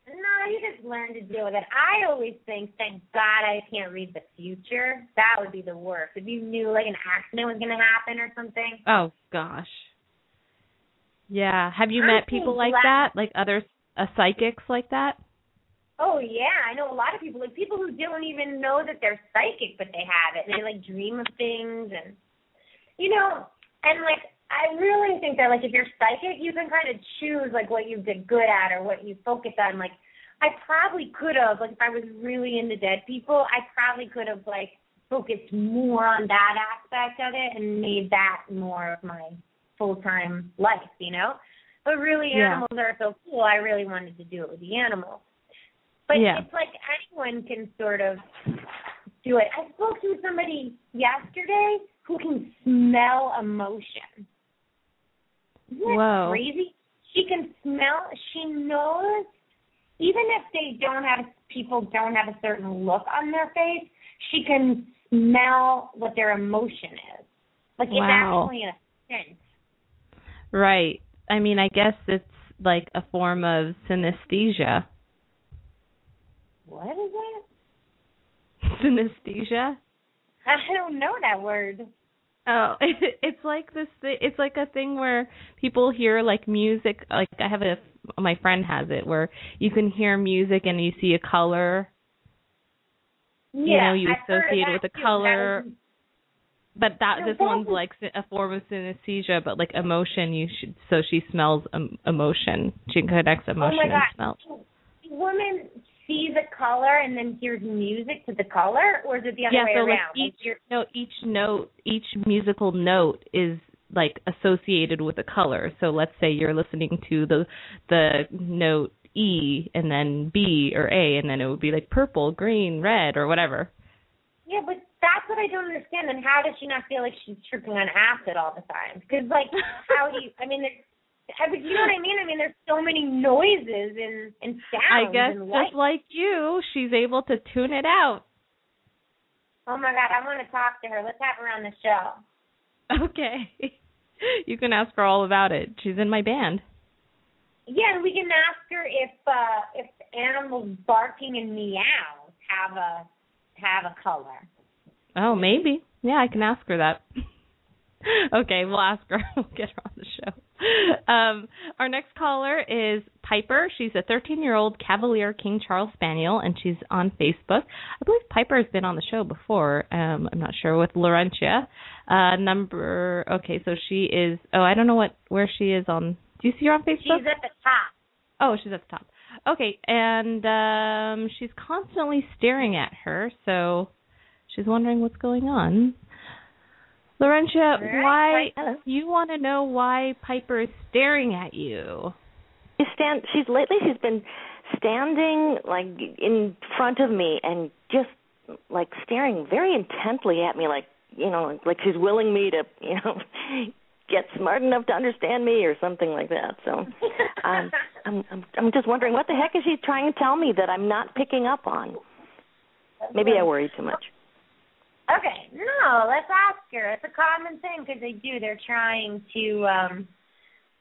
[0.08, 1.64] No, you just learn to deal with it.
[1.72, 5.06] I always think, thank God I can't read the future.
[5.16, 6.14] That would be the worst.
[6.16, 8.80] If you knew like an accident was going to happen or something.
[8.88, 9.68] Oh gosh.
[11.30, 11.72] Yeah.
[11.78, 13.10] Have you I'm met people like glad- that?
[13.16, 13.64] Like other
[13.98, 15.14] uh, psychics like that?
[16.00, 19.00] Oh yeah, I know a lot of people, like people who don't even know that
[19.02, 20.46] they're psychic, but they have it.
[20.46, 22.16] They like dream of things, and
[22.98, 23.48] you know,
[23.84, 27.52] and like I really think that like if you're psychic, you can kind of choose
[27.52, 29.80] like what you get good at or what you focus on.
[29.80, 29.92] Like
[30.42, 34.28] I probably could have, like if I was really into dead people, I probably could
[34.28, 34.70] have like
[35.10, 39.32] focused more on that aspect of it and made that more of my
[39.78, 41.34] full time life, you know.
[41.86, 42.52] But really, Yeah.
[42.52, 43.42] animals are so cool.
[43.42, 45.22] I really wanted to do it with the animals.
[46.08, 46.40] But Yeah.
[46.40, 48.18] it's like anyone can sort of
[49.24, 49.48] do it.
[49.56, 54.26] I spoke to somebody yesterday who can smell emotion.
[55.70, 56.30] Isn't that Whoa.
[56.30, 56.74] crazy?
[57.14, 58.10] She can smell.
[58.32, 59.26] She knows,
[60.00, 63.90] even if they don't have people don't have a certain look on their face,
[64.32, 67.26] she can smell what their emotion is.
[67.78, 68.44] Like it's Wow.
[68.44, 68.76] actually a
[69.08, 69.38] sense.
[70.52, 71.02] Right.
[71.30, 72.24] I mean, I guess it's
[72.64, 74.86] like a form of synesthesia.
[76.68, 77.42] What is that?
[78.84, 79.78] synesthesia?
[80.46, 81.86] I don't know that word.
[82.48, 83.88] Oh, it's like this.
[84.02, 87.06] It's like a thing where people hear like music.
[87.10, 87.76] Like I have a
[88.20, 91.90] my friend has it where you can hear music and you see a color,
[93.54, 94.82] Yeah, know, you I've heard of associate it with.
[94.94, 95.66] That color.
[96.78, 100.34] but that this one's like a form of synesthesia, but like emotion.
[100.34, 102.72] You should so she smells um, emotion.
[102.92, 104.16] She connects Oh emotion my and god.
[104.16, 104.38] smell.
[105.10, 105.70] woman
[106.08, 109.56] see the color and then hears music to the color, or is it the other
[109.56, 110.00] yeah, way so around?
[110.16, 113.60] like each Like no each note each musical note is
[113.94, 115.72] like associated with a color.
[115.80, 117.46] So let's say you're listening to the
[117.90, 122.32] the note E and then B or A and then it would be like purple,
[122.32, 123.72] green, red or whatever.
[124.46, 126.10] Yeah, but that's what I don't understand.
[126.10, 129.02] And how does she not feel like she's tripping on acid all the time?
[129.02, 129.48] Because like,
[129.90, 130.32] how do you?
[130.40, 130.84] I mean, there's,
[131.30, 132.18] I, but you know what I mean?
[132.22, 135.10] I mean, there's so many noises and and sounds.
[135.10, 135.76] I guess and just lights.
[135.76, 138.24] like you, she's able to tune it out.
[139.68, 141.04] Oh my God, I want to talk to her.
[141.04, 143.06] Let's have her on the show.
[143.06, 143.52] Okay.
[144.48, 145.70] You can ask her all about it.
[145.84, 146.62] She's in my band.
[147.68, 153.08] Yeah, and we can ask her if uh if animals barking and meows have a
[153.54, 154.48] have a color.
[155.16, 155.84] Oh, maybe.
[156.02, 157.02] Yeah, I can ask her that.
[158.34, 159.20] okay, we'll ask her.
[159.36, 160.32] We'll get her on the show.
[161.08, 161.48] Um,
[161.80, 163.70] our next caller is Piper.
[163.78, 167.62] She's a 13-year-old Cavalier King Charles Spaniel, and she's on Facebook.
[167.62, 169.86] I believe Piper has been on the show before.
[169.94, 171.68] Um, I'm not sure with Laurentia.
[172.10, 173.24] Uh, number.
[173.32, 174.38] Okay, so she is.
[174.54, 176.18] Oh, I don't know what where she is on.
[176.42, 177.20] Do you see her on Facebook?
[177.20, 177.94] She's at the top.
[178.42, 179.06] Oh, she's at the top.
[179.48, 183.90] Okay, and um she's constantly staring at her, so
[184.56, 185.94] she's wondering what's going on.
[187.20, 188.52] Laurentia, why.
[188.56, 188.76] Hello.
[188.86, 192.14] you want to know why Piper is staring at you?
[192.80, 193.24] She stand.
[193.34, 193.78] She's lately.
[193.82, 194.22] She's been
[194.78, 195.88] standing like
[196.20, 198.10] in front of me and just
[198.70, 202.96] like staring very intently at me, like you know, like she's willing me to, you
[203.04, 203.20] know,
[204.10, 206.56] get smart enough to understand me or something like that.
[206.66, 206.86] So,
[207.44, 207.72] um,
[208.06, 210.70] I'm I'm I'm just wondering what the heck is she trying to tell me that
[210.70, 211.96] I'm not picking up on?
[213.14, 214.04] Maybe I worry too much.
[215.10, 216.92] Okay, no, let's ask her.
[216.92, 218.40] It's a common thing because they do.
[218.40, 220.08] They're trying to, um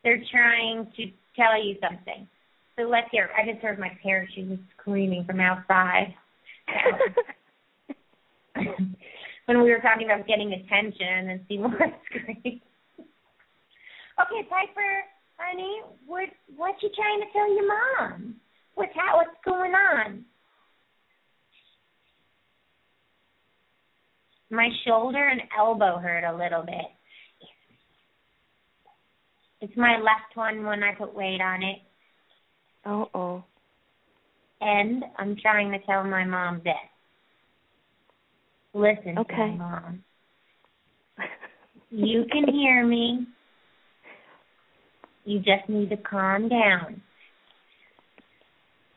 [0.03, 2.27] they're trying to tell you something.
[2.77, 3.31] So let's hear.
[3.37, 4.33] I just heard my parents.
[4.35, 6.15] She was screaming from outside
[9.47, 11.71] when we were talking about getting attention and see more
[12.07, 12.61] scream.
[14.19, 15.05] Okay, Piper,
[15.39, 18.37] honey, what what you trying to tell your mom?
[18.75, 20.25] What's how what's going on?
[24.51, 26.85] My shoulder and elbow hurt a little bit.
[29.61, 31.79] It's my left one when I put weight on it.
[32.85, 33.45] oh oh.
[34.61, 36.75] And I'm trying to tell my mom this.
[38.73, 39.51] Listen to Okay.
[39.51, 40.05] me, mom.
[41.91, 43.27] You can hear me.
[45.25, 47.01] You just need to calm down.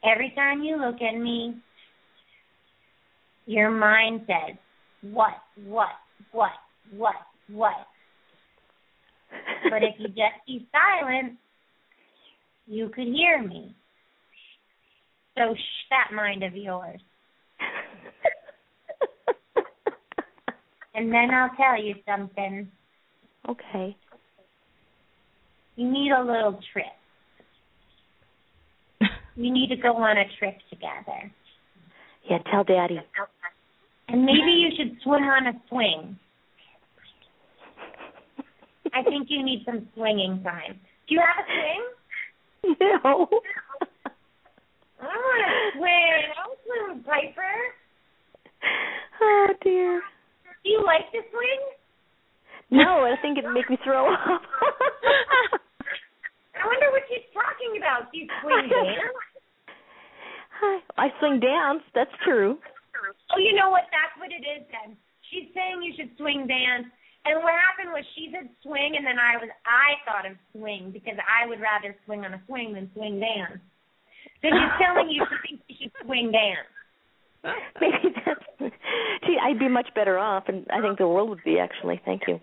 [0.03, 1.55] Every time you look at me,
[3.45, 4.57] your mind says,
[5.01, 5.33] what,
[5.65, 5.89] what,
[6.31, 6.51] what,
[6.91, 7.15] what,
[7.49, 7.87] what.
[9.69, 11.37] But if you just be silent,
[12.67, 13.75] you could hear me.
[15.37, 16.99] So shh that mind of yours.
[20.95, 22.67] And then I'll tell you something.
[23.47, 23.95] okay.
[25.75, 26.85] You need a little trip.
[29.37, 31.31] You need to go on a trip together.
[32.29, 32.99] Yeah, tell Daddy.
[34.11, 36.17] And maybe you should swing on a swing.
[38.91, 40.79] I think you need some swinging time.
[41.07, 41.83] Do you have a swing?
[42.81, 43.29] No.
[44.99, 46.11] I want to swing.
[46.35, 47.55] I want to swing with Piper.
[49.21, 50.01] oh dear.
[50.63, 51.61] Do you like to swing?
[52.71, 54.19] No, I think it'd make me throw up.
[56.59, 58.11] I wonder what she's talking about.
[58.11, 59.15] Do you swing dance?
[60.97, 61.83] I swing dance.
[61.95, 62.57] That's true.
[63.33, 63.87] Oh, you know what?
[63.91, 64.97] That's what it is then.
[65.29, 66.89] She's saying you should swing dance.
[67.27, 70.91] And what happened was she said swing, and then I was I thought of swing
[70.95, 73.59] because I would rather swing on a swing than swing dance.
[74.41, 76.71] So she's telling you she thinks you should swing dance.
[77.81, 78.45] Maybe that's.
[79.27, 82.01] See, I'd be much better off, and I think the world would be actually.
[82.03, 82.39] Thank you.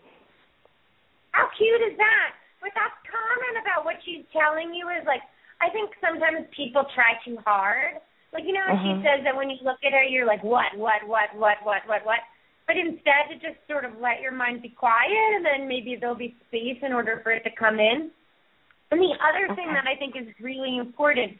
[1.32, 2.36] How cute is that?
[2.60, 5.20] But that comment about what she's telling you is like,
[5.60, 8.00] I think sometimes people try too hard.
[8.36, 9.00] Like you know, how she uh-huh.
[9.00, 12.04] says that when you look at her, you're like, what, what, what, what, what, what,
[12.04, 12.20] what.
[12.68, 16.20] But instead, to just sort of let your mind be quiet, and then maybe there'll
[16.20, 18.12] be space in order for it to come in.
[18.92, 21.32] And the other thing that I think is really important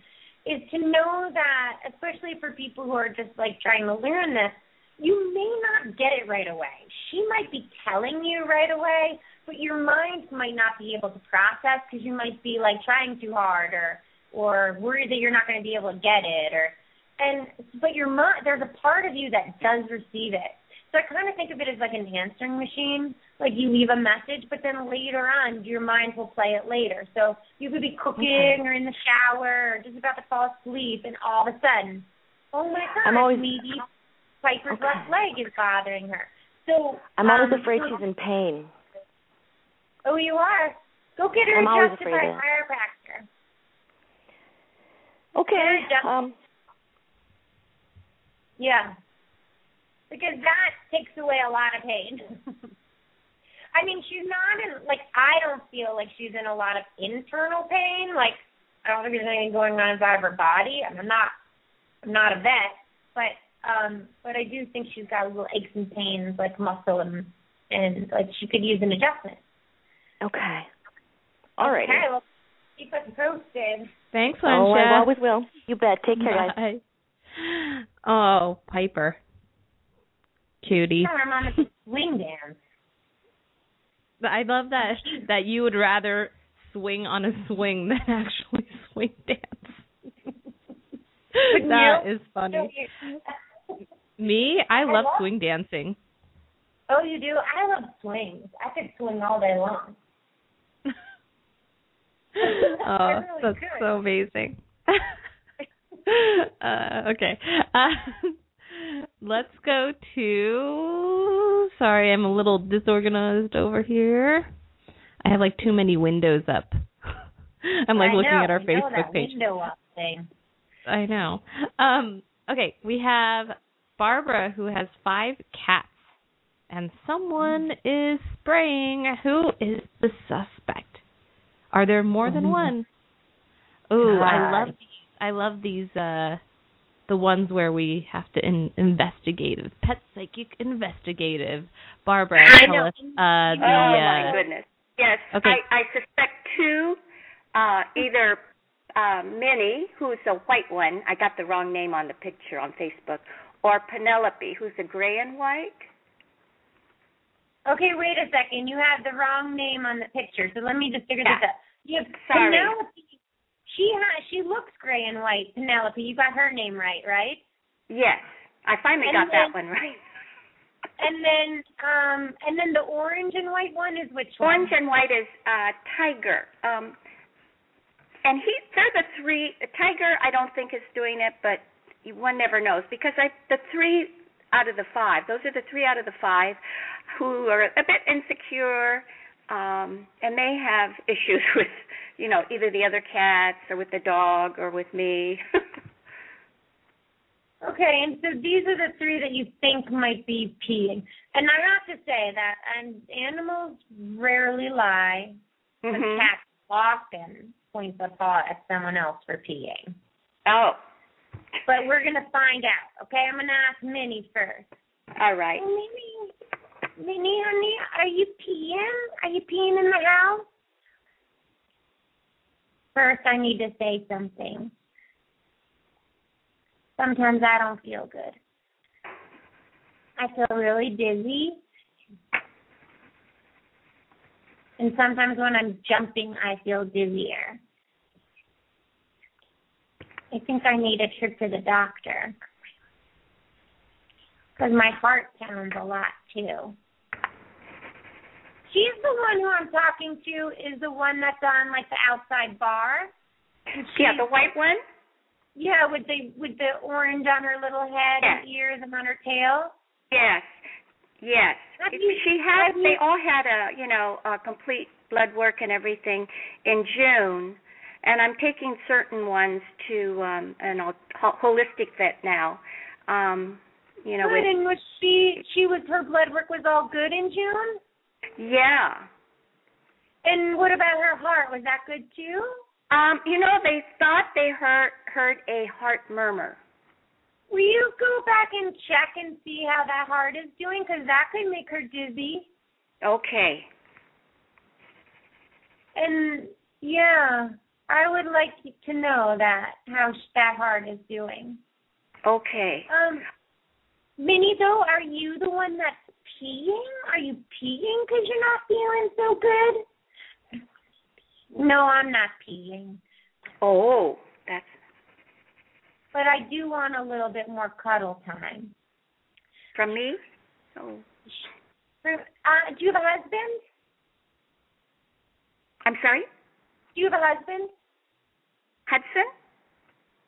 [0.47, 4.55] is to know that, especially for people who are just like trying to learn this,
[4.99, 6.89] you may not get it right away.
[7.11, 11.21] She might be telling you right away, but your mind might not be able to
[11.29, 14.01] process because you might be like trying too hard or
[14.33, 16.71] or worried that you're not going to be able to get it or
[17.18, 17.46] and
[17.81, 20.52] but your mind there's a part of you that does receive it.
[20.92, 23.14] So I kind of think of it as like an answering machine.
[23.40, 27.07] Like you leave a message, but then later on, your mind will play it later.
[27.14, 28.62] So you could be cooking Okay.
[28.64, 32.05] or in the shower or just about to fall asleep, and all of a sudden,
[32.55, 33.81] oh my God, I'm always- maybe
[34.42, 34.87] Piper's Okay.
[34.87, 36.29] left leg is bothering her.
[36.66, 38.70] So I'm always um, afraid she's in pain.
[40.05, 40.74] Oh, you are.
[41.16, 43.26] Go get her I'm adjusted by a chiropractor.
[45.37, 45.87] Okay.
[48.59, 49.01] Yeah, just-.
[49.01, 49.03] Yeah.
[50.09, 52.21] Because that takes away a lot of pain.
[53.75, 56.85] I mean, she's not in like I don't feel like she's in a lot of
[56.97, 58.14] internal pain.
[58.14, 58.38] Like
[58.87, 60.81] I don't think there's anything going on inside of her body.
[60.87, 61.29] I'm not
[62.03, 62.73] I'm not a vet,
[63.14, 63.35] but
[63.66, 67.27] um but I do think she's got a little aches and pains like muscle and
[67.71, 69.38] and like she could use an adjustment.
[70.23, 70.61] Okay.
[71.59, 71.88] All right.
[71.88, 72.23] Okay, well
[72.79, 73.90] keep us posted.
[74.12, 75.45] Thanks, Oh, I always will.
[75.66, 75.99] You bet.
[76.07, 76.81] Take care, guys.
[78.07, 79.16] Oh, Piper.
[80.66, 81.05] Cutie.
[81.07, 82.59] Tell her mama to swing dance.
[84.25, 84.94] I love that
[85.29, 86.31] that you would rather
[86.72, 89.40] swing on a swing than actually swing dance.
[91.68, 92.88] that is funny.
[94.18, 95.96] Me, I love love- swing dancing.
[96.88, 97.35] Oh, you do?
[97.37, 98.49] I love swings.
[98.64, 99.96] I could swing all day long.
[102.87, 103.68] oh, really that's could.
[103.81, 104.57] so amazing.
[106.61, 107.38] uh, okay.
[107.75, 107.88] Uh,
[109.21, 111.69] let's go to.
[111.79, 114.47] Sorry, I'm a little disorganized over here.
[115.25, 116.73] I have like too many windows up.
[117.88, 119.31] I'm like I looking know, at our Facebook page.
[119.33, 120.29] Window up thing.
[120.87, 121.42] I know.
[121.79, 123.49] Um, okay, we have
[123.99, 125.35] Barbara who has five
[125.66, 125.88] cats,
[126.71, 129.16] and someone is spraying.
[129.25, 130.99] Who is the suspect?
[131.73, 132.51] Are there more than Mhm.
[132.51, 132.87] one?
[133.92, 134.88] Ooh, I love these.
[135.20, 135.88] I love these.
[135.96, 136.37] Uh,
[137.09, 141.64] the ones where we have to in- investigative, pet psychic investigative.
[142.05, 142.87] Barbara, I tell know.
[142.88, 143.62] us uh, the.
[143.62, 144.64] oh uh, my goodness.
[144.98, 145.50] Yes, Okay.
[145.70, 146.96] I, I suspect two,
[147.55, 148.38] uh, either
[148.96, 151.02] uh, Minnie, who's a white one.
[151.07, 153.18] I got the wrong name on the picture on Facebook,
[153.62, 155.76] or Penelope, who's a gray and white.
[157.70, 158.68] Okay, wait a second.
[158.68, 161.38] You have the wrong name on the picture, so let me just figure Yeah.
[161.40, 161.55] this out.
[161.85, 162.50] You have Sorry.
[162.57, 163.15] Penelope.
[163.77, 164.25] She has.
[164.31, 165.55] She looks gray and white.
[165.55, 166.01] Penelope.
[166.01, 167.39] You got her name right, right?
[167.89, 168.19] Yes,
[168.67, 169.97] I finally And got then- that one right.
[170.99, 171.49] And then,
[171.85, 174.49] um, and then the orange and white one is which one?
[174.65, 176.47] Orange and white is uh, Tiger.
[176.65, 176.97] Um,
[178.25, 179.53] and he, they're the three.
[179.77, 181.61] Tiger, I don't think is doing it, but
[182.17, 184.09] one never knows because I, the three
[184.53, 186.55] out of the five, those are the three out of the five
[187.19, 189.03] who are a bit insecure,
[189.51, 191.67] um, and they have issues with,
[192.19, 195.39] you know, either the other cats or with the dog or with me.
[197.67, 201.03] Okay, and so these are the three that you think might be peeing.
[201.35, 203.79] And I have to say that and animals
[204.15, 205.35] rarely lie,
[205.83, 206.19] but Mhm.
[206.19, 209.95] cats often point the paw at someone else for peeing.
[210.47, 210.77] Oh,
[211.67, 213.03] But we're gonna find out.
[213.05, 214.69] Okay, I'm gonna ask Minnie first.
[215.19, 215.61] all right.
[215.61, 216.33] Minnie,
[216.99, 219.23] Minnie, honey, are you peeing?
[219.23, 220.47] Are you peeing in the house?
[222.95, 224.71] First, I need to say something.
[226.99, 228.33] Sometimes I don't feel good.
[230.19, 231.51] I feel really dizzy.
[234.79, 237.61] And sometimes when I'm jumping, I feel dizzier.
[240.33, 242.35] I think I need a trip to the doctor.
[244.55, 246.75] Because my heart pounds a lot too.
[248.72, 252.59] She's the one who I'm talking to is the one that's on like the outside
[252.59, 253.11] bar.
[253.98, 254.76] Yeah, the white one.
[255.55, 259.18] yeah, with the with the orange on her little head and ears and on her
[259.24, 259.72] tail.
[260.12, 260.42] Yes,
[261.20, 261.57] yes.
[261.92, 262.76] You- she had.
[262.76, 266.26] you- They all had a, you know, a complete blood work and everything
[266.64, 267.57] in June,
[268.05, 270.79] and I'm taking certain ones to um an
[271.20, 272.61] holistic vet now.
[273.09, 273.59] Um,
[274.05, 274.35] you know, Good.
[274.35, 277.81] with And was she she was her blood work was all good in June?
[278.39, 278.95] Yeah.
[280.25, 281.49] And what about her heart?
[281.53, 282.43] Was that good too?
[282.90, 286.57] Um, you know, they thought they heard heard a heart murmur.
[287.50, 290.85] Will you go back and check and see how that heart is doing?
[290.87, 292.48] Because that could make her dizzy.
[293.05, 293.61] Okay.
[295.94, 296.48] And
[296.81, 297.48] yeah,
[297.88, 301.57] I would like to know that how that heart is doing.
[302.27, 302.85] Okay.
[302.90, 303.21] Um,
[304.19, 305.96] Minnie, though, are you the one that's
[306.40, 306.85] peeing?
[307.12, 309.74] Are you peeing because you're not feeling so good?
[311.66, 312.96] No, I'm not peeing,
[313.62, 314.64] Oh, that's
[316.12, 318.74] but I do want a little bit more cuddle time.
[319.74, 320.14] from me.
[320.81, 320.98] Oh.
[322.04, 323.60] Uh, do you have a husband?
[325.85, 326.22] I'm sorry,
[326.94, 327.68] Do you have a husband?
[328.88, 329.29] Hudson.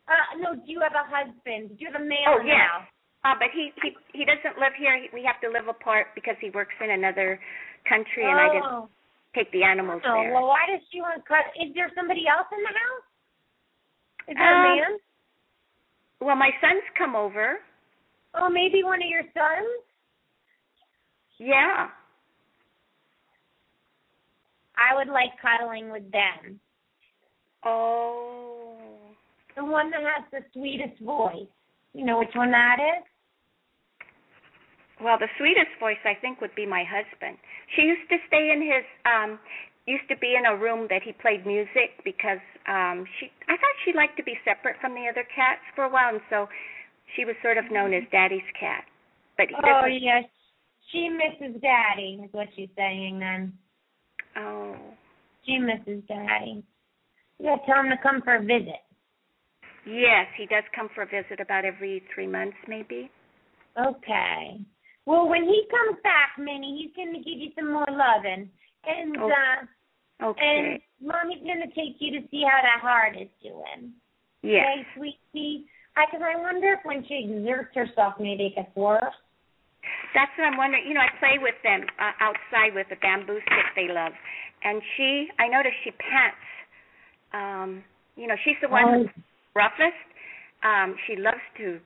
[0.09, 0.55] Uh, no.
[0.55, 1.70] Do you have a husband?
[1.70, 2.57] Do you have a male Oh, yes.
[2.70, 2.86] house?
[3.25, 4.97] Uh, but he he he doesn't live here.
[4.97, 7.41] He, we have to live apart because he works in another
[7.89, 8.89] country, and I didn't Oh.
[9.35, 10.33] take the animals Oh, there.
[10.33, 11.45] well, why does she want to cut?
[11.61, 13.07] Is there somebody else in the house?
[14.29, 14.99] Is there Um, a man?
[16.21, 17.61] Well, my sons come over.
[18.35, 19.83] Oh, maybe one of your sons?
[21.39, 21.91] Yeah.
[24.77, 26.61] I would like cuddling with them.
[27.64, 28.77] Oh.
[29.57, 31.49] The one that has the sweetest voice.
[31.99, 33.03] You know which one that is?
[35.03, 37.38] Well, the sweetest voice I think would be my husband.
[37.74, 39.40] She used to stay in his um
[39.84, 42.38] used to be in a room that he played music because
[42.70, 45.90] um she I thought she liked to be separate from the other cats for a
[45.90, 46.46] while and so
[47.16, 48.86] she was sort of known as Daddy's cat.
[49.36, 50.22] But he Oh, doesn't yes.
[50.94, 53.59] She misses Daddy, is what she's saying then.
[54.38, 54.76] Oh.
[55.44, 56.62] She misses Daddy.
[57.40, 58.86] You gotta tell him to come for a visit.
[59.89, 63.11] Yes, he does come for a visit about every 3 months maybe.
[63.78, 64.61] Okay.
[65.07, 68.51] Well, when he comes back, Minnie, he's going to give you some more loving.
[68.84, 69.64] And, Oh, uh,
[70.20, 70.43] Okay.
[70.45, 73.95] and Mommy's going to take you to see how that heart is doing.
[74.43, 74.66] yes.
[74.66, 75.64] Okay, sweetie?
[75.95, 79.14] Because I wonder if when she exerts herself, maybe it gets worse.
[80.14, 80.86] That's what I'm wondering.
[80.86, 84.12] You know, I play with them uh, outside with a bamboo stick they love,
[84.64, 86.45] and she, I notice she pants.
[87.32, 87.84] Um,
[88.16, 88.99] you know, she's the one Oh.
[89.03, 89.11] who's
[89.55, 89.96] roughest.
[90.64, 91.80] Um, she loves to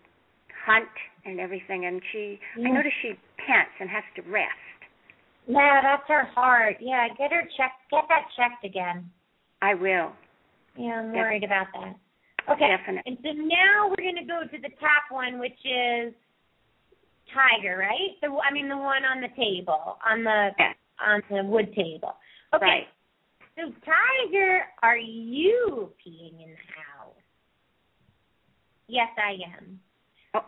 [0.66, 0.88] hunt
[1.24, 2.72] and everything, and she, I Yeah.
[2.72, 4.56] notice she pants and has to rest.
[5.46, 6.76] Yeah, that's her heart.
[6.80, 7.90] Yeah, get her checked.
[7.90, 9.10] Get that checked again.
[9.60, 10.12] I will.
[10.76, 11.94] Yeah, I'm Def- worried about that.
[12.48, 12.68] Okay.
[12.68, 13.02] Definitely.
[13.06, 16.12] And so now we're going to go to the top one, which is
[17.34, 18.18] tiger, right?
[18.20, 20.72] The I mean the one on the table, on the Yeah.
[21.00, 22.16] on the wood table.
[22.54, 22.64] Okay.
[22.64, 22.88] Right.
[23.56, 26.91] So tiger, are you peeing in the house?
[28.88, 29.80] Yes, I am.
[30.34, 30.44] Oh,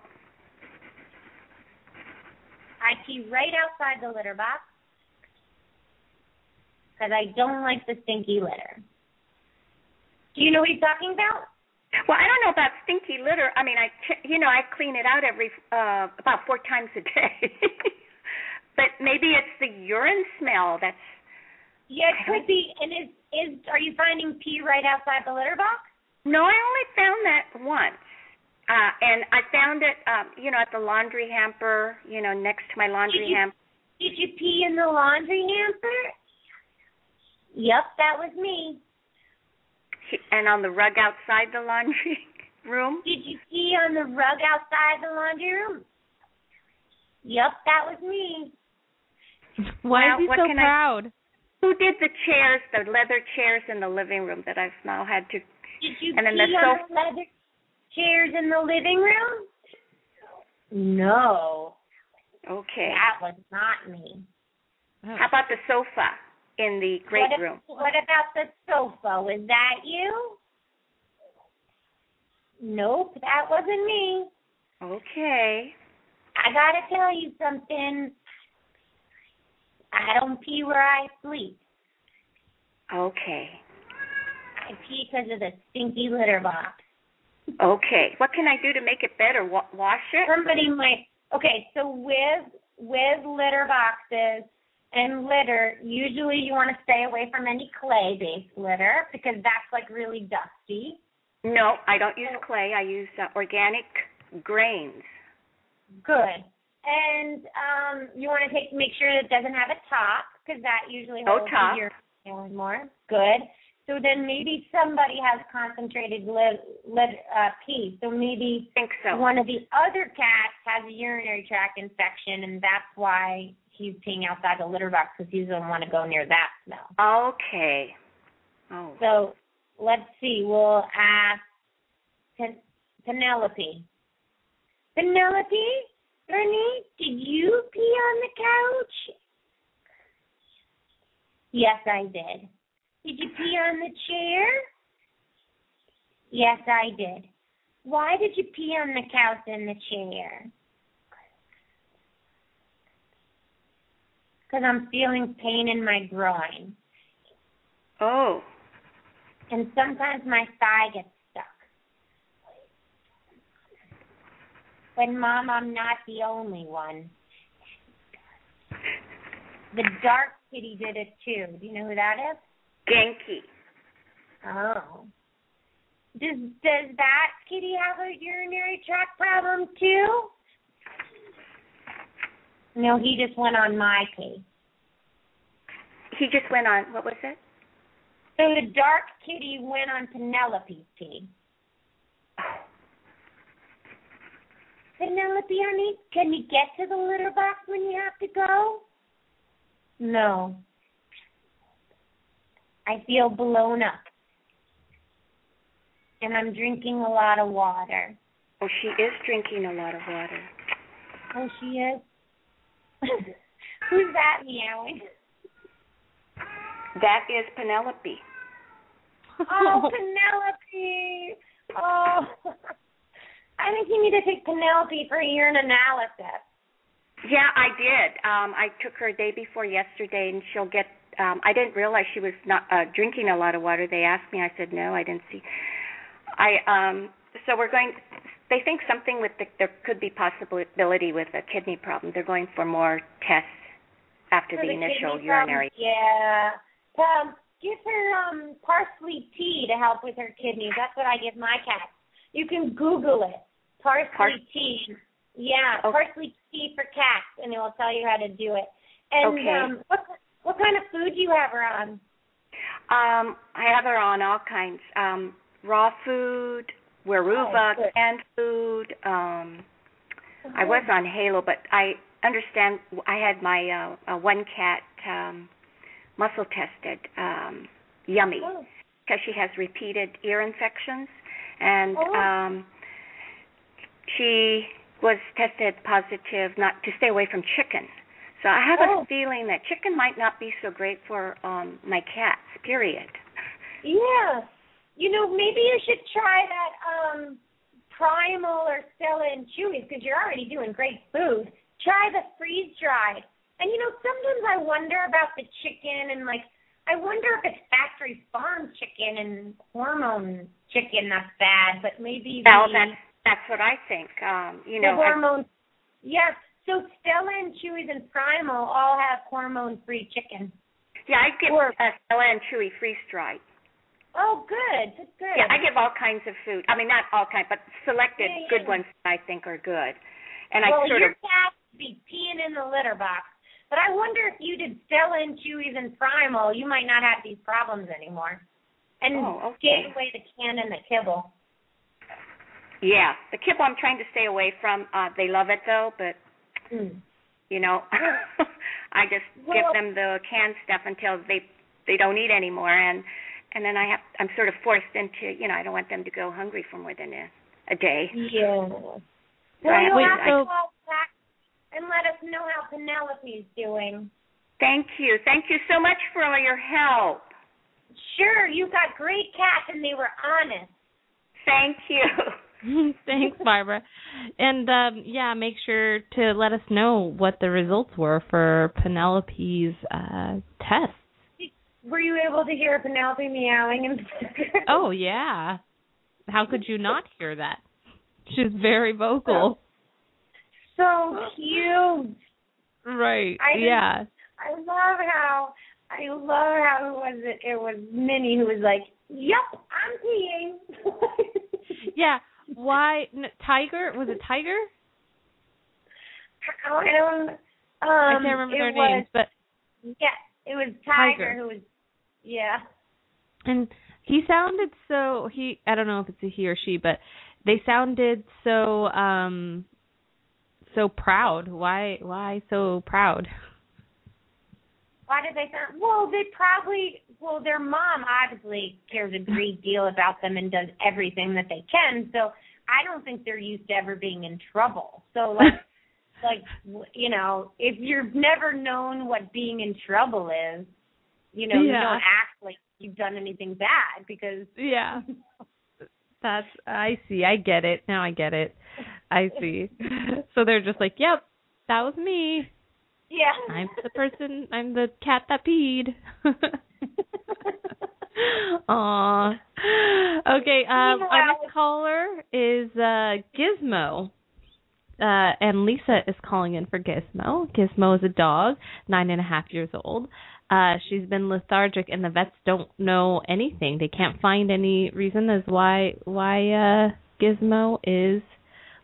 [2.83, 4.61] I pee right outside the litter box
[6.93, 8.83] because I don't like the stinky litter.
[10.35, 11.49] Do you know what he's talking about?
[12.09, 13.55] well, I don't know about stinky litter.
[13.55, 13.89] I mean, I,
[14.27, 17.55] you know, I clean it out every uh about four times a day.
[18.79, 20.99] but maybe it's the urine smell that's
[21.89, 22.75] Yeah, it could be.
[22.83, 25.87] And is is are you finding pee right outside the litter box?
[26.25, 28.04] No, I only found that once.
[28.69, 32.65] Uh and I found it um, you know, at the laundry hamper, you know, next
[32.73, 33.57] to my laundry Did you- hamper.
[34.01, 36.01] Did you pee in the laundry hamper?
[37.55, 38.79] Yep, that was me.
[40.33, 42.19] And on the rug outside the laundry
[42.69, 43.01] room.
[43.05, 45.85] Did you pee on the rug outside the laundry room?
[47.23, 48.53] Yep, that was me.
[49.83, 51.13] Why Well, is he so can I- proud?
[51.63, 55.25] Who did the chairs, the leather chairs in the living room that I've now had
[55.31, 57.27] to Did you And then pee the on sofa- the leather
[57.95, 59.47] chairs in the living room?
[60.71, 61.77] No,
[62.51, 62.93] Okay.
[62.93, 64.23] that was not me.
[65.07, 65.17] Oh.
[65.17, 66.11] How about the sofa
[66.59, 67.61] in the great what, room?
[67.67, 69.23] What about the sofa?
[69.23, 70.37] Was that you?
[72.61, 74.27] Nope, that wasn't me.
[74.83, 75.75] Okay.
[76.37, 78.11] I gotta tell you something.
[79.93, 81.59] I don't pee where I sleep.
[82.93, 83.51] Okay.
[84.69, 86.84] I pee because of the stinky litter box.
[87.61, 88.15] Okay.
[88.19, 89.45] What can I do to make it better?
[89.45, 90.29] Wa- wash it?
[90.29, 91.07] Somebody might.
[91.35, 92.45] Okay, so with
[92.79, 94.49] with litter boxes
[94.93, 99.89] and litter, usually you want to stay away from any clay-based litter because that's like
[99.91, 101.01] really dusty.
[101.45, 102.73] No, I don't use clay.
[102.77, 103.85] I use uh, organic
[104.43, 105.03] grains.
[106.03, 106.43] Good.
[106.87, 110.63] And um, you want to take make sure that it doesn't have a top because
[110.63, 111.77] that usually No holds top.
[111.77, 111.91] your
[112.49, 112.89] more.
[113.09, 113.41] Good.
[113.87, 117.99] So then maybe somebody has concentrated lit, lit, uh, pee.
[118.03, 119.17] So maybe think so.
[119.17, 124.23] one of the other cats has a urinary tract infection, and that's why he's peeing
[124.29, 127.35] outside the litter box because he doesn't want to go near that smell.
[127.35, 127.95] Okay.
[128.71, 128.95] Oh.
[129.01, 129.35] So
[129.79, 130.45] let's see.
[130.47, 131.43] We'll ask
[132.39, 132.63] Pen-
[133.05, 133.85] Penelope.
[134.95, 135.67] Penelope,
[136.31, 139.17] Ernie, did you pee on the couch?
[141.53, 142.49] Yes, I did.
[143.05, 144.47] Did you pee on the chair?
[146.31, 147.29] Yes, I did.
[147.83, 150.51] Why did you pee on the couch and the chair?
[154.47, 156.75] Because I'm feeling pain in my groin.
[158.01, 158.43] Oh.
[159.51, 161.45] and sometimes my thigh gets stuck.
[164.97, 167.11] But mom, I'm not the only one.
[169.77, 171.59] The dark kitty did it too.
[171.59, 172.39] Do you know who that is?
[172.89, 173.41] Genki.
[174.47, 175.07] Oh.
[176.21, 180.23] Does does that kitty have a urinary tract problem too?
[182.77, 184.41] No, he just went on my case.
[186.19, 186.93] He just went on.
[186.93, 187.39] What was it?
[188.37, 191.27] So the dark kitty went on Penelope's kitty.
[194.99, 198.81] Penelope, honey, can you get to the litter box when you have to go?
[199.99, 200.57] No.
[202.87, 204.01] I feel blown up.
[206.23, 208.17] And I'm drinking a lot of water.
[208.61, 210.41] Oh, she is drinking a lot of water.
[211.37, 212.01] Oh, she is?
[213.91, 215.01] Who's that meowing?
[217.01, 218.17] That is Penelope.
[219.41, 221.35] Oh, Penelope.
[221.77, 222.21] Oh.
[223.59, 226.43] I think you need to take Penelope for a urine analysis.
[227.31, 228.11] Yeah, I did.
[228.25, 230.87] Um I took her day before yesterday and she'll get
[231.19, 233.87] um I didn't realize she was not uh drinking a lot of water.
[233.91, 234.41] They asked me.
[234.41, 235.43] I said no, I didn't see.
[236.39, 237.11] I um
[237.47, 237.93] so we're going
[238.51, 242.13] they think something with the there could be possibility with a kidney problem.
[242.15, 243.49] They're going for more tests
[244.33, 245.71] after For the, the initial urinary.
[245.71, 245.79] problem.
[245.79, 246.51] Yeah.
[246.99, 250.73] Um, give her um parsley tea to help with her kidneys.
[250.77, 251.89] That's what I give my cat.
[252.33, 253.41] You can Google it.
[253.83, 254.97] Parsley Pars- tea.
[255.37, 255.91] Yeah, Okay.
[255.93, 258.69] parsley tea for cats, and it will tell you how to do it.
[259.11, 259.49] And Okay.
[259.51, 260.04] um, what
[260.55, 261.89] what kind of food do you have her on?
[262.91, 264.81] Um, I have her on all kinds.
[264.97, 266.67] Um, raw food,
[267.07, 268.95] Weruva, Oh, canned food.
[269.05, 269.65] Um,
[270.57, 271.93] I was on Halo, but I
[272.23, 272.79] understand.
[273.07, 275.49] I had my uh, uh, one cat um,
[276.19, 277.67] muscle tested, um,
[278.07, 278.65] Yummy, Oh,
[279.05, 281.09] because she has repeated ear infections,
[281.61, 282.15] and Oh.
[282.15, 282.67] um,
[284.17, 284.67] she
[285.03, 287.89] was tested positive not to stay away from chicken.
[288.45, 289.01] So I have Oh.
[289.03, 292.45] a feeling that chicken might not be so great for um my cats.
[292.63, 293.09] Period.
[293.83, 294.41] Yeah.
[294.97, 297.37] You know, maybe you should try that um
[297.91, 301.53] Primal or Stella and Chewy's because you're already doing great food.
[301.85, 303.25] Try the freeze dried.
[303.61, 306.41] And you know, sometimes I wonder about the chicken and like
[306.89, 312.69] I wonder if it's factory farm chicken and hormone chicken that's bad, but maybe Well,
[312.69, 314.09] the, that's that's what I think.
[314.25, 315.45] Um, you the know, I, hormone
[316.03, 316.37] Yes.
[316.67, 320.51] So Stella and Chewy's and Primal all have hormone free chicken.
[321.07, 323.41] yeah, I give Or- uh, Stella and Chewy freeze dried.
[324.17, 324.95] Oh good.
[324.97, 325.37] That's good.
[325.37, 326.65] Yeah, I give all kinds of food.
[326.69, 328.49] I mean, not all kinds, but selected Yeah, yeah.
[328.59, 329.95] good ones that I think are good.
[330.53, 333.27] And well, I sort your of cat be peeing in the litter box.
[333.71, 337.25] But I wonder if you did Stella and Chewy's and Primal, you might not have
[337.25, 338.41] these problems anymore.
[339.03, 339.83] And Oh, okay.
[339.85, 341.33] get away the can and the kibble.
[342.81, 344.87] yeah, the kibble I'm trying to stay away from.
[344.95, 346.15] Uh they love it though, but
[346.73, 347.01] Mm.
[347.51, 347.83] you know,
[348.93, 351.45] I just Well- give them the canned stuff until they
[351.87, 353.05] they don't eat anymore and
[353.53, 356.03] and then I have I'm sort of forced into, you know, I don't want them
[356.05, 357.31] to go hungry for more than a
[357.71, 358.11] a day.
[358.15, 358.67] Yeah.
[358.69, 359.01] Well,
[359.65, 359.87] Right.
[359.87, 361.09] you'll have to call back
[361.73, 364.11] and let us know how Penelope's doing.
[364.61, 365.19] Thank you.
[365.25, 367.23] Thank you so much for all your help.
[368.19, 370.71] Sure, you got great cats and they were honest.
[371.47, 372.03] Thank you.
[373.07, 373.83] Thanks, Barbara.
[374.39, 379.77] And um yeah, make sure to let us know what the results were for Penelope's
[379.91, 380.93] uh test.
[381.85, 384.01] Were you able to hear Penelope meowing and
[384.69, 385.59] Oh yeah.
[386.29, 387.59] How could you not hear that?
[388.35, 389.59] She's very vocal.
[390.77, 392.17] so cute.
[392.87, 393.39] Right.
[393.41, 394.05] I yeah.
[394.39, 395.55] I love how
[395.91, 401.25] I love how it was it, it was Minnie who was like, "Yep, I'm peeing."
[401.97, 402.19] Yeah.
[402.47, 403.93] Why n- Tiger?
[403.97, 404.57] Was it Tiger?
[406.71, 407.29] I don't.
[407.31, 407.39] Um,
[407.83, 409.29] I can't remember their was, names, but
[410.01, 410.09] Yeah,
[410.47, 411.37] it was Tiger, Tiger.
[411.39, 411.61] who was.
[412.23, 412.59] Yeah.
[413.45, 413.69] and
[414.03, 416.99] he sounded so he I don't know if it's a he or she, but
[417.45, 419.65] they sounded so um
[420.75, 421.49] so proud.
[421.49, 423.29] Why why so proud?
[425.07, 425.81] Why did they sound?
[425.81, 427.03] Well, they probably.
[427.21, 431.65] Well, their mom obviously cares a great deal about them and does everything that they
[431.71, 432.11] can.
[432.13, 432.33] So
[432.69, 435.05] I don't think they're used to ever being in trouble.
[435.15, 435.53] So like.
[436.23, 436.43] like
[436.95, 440.65] you know, if you've never known what being in trouble is,
[441.35, 445.03] you know, you don't act like you've done anything bad because Yeah.
[446.23, 447.23] That's I see.
[447.25, 447.83] I get it.
[447.87, 448.57] Now I get it.
[449.11, 449.71] I see.
[450.35, 451.23] so they're just like, "Yep,
[451.69, 452.51] that was me.
[453.15, 453.33] Yeah.
[453.55, 454.49] I'm the person.
[454.53, 455.95] I'm the cat that peed."
[458.69, 459.31] Aw.
[459.31, 464.11] Okay, um our next caller is uh Gizmo.
[465.01, 467.51] uh, and Lisa is calling in for Gizmo.
[467.55, 468.57] Gizmo is a dog,
[468.89, 470.09] nine and a half years old.
[470.51, 473.79] Uh, she's been lethargic, and the vets don't know anything.
[473.79, 476.91] They can't find any reason as why why uh,
[477.21, 478.23] Gizmo is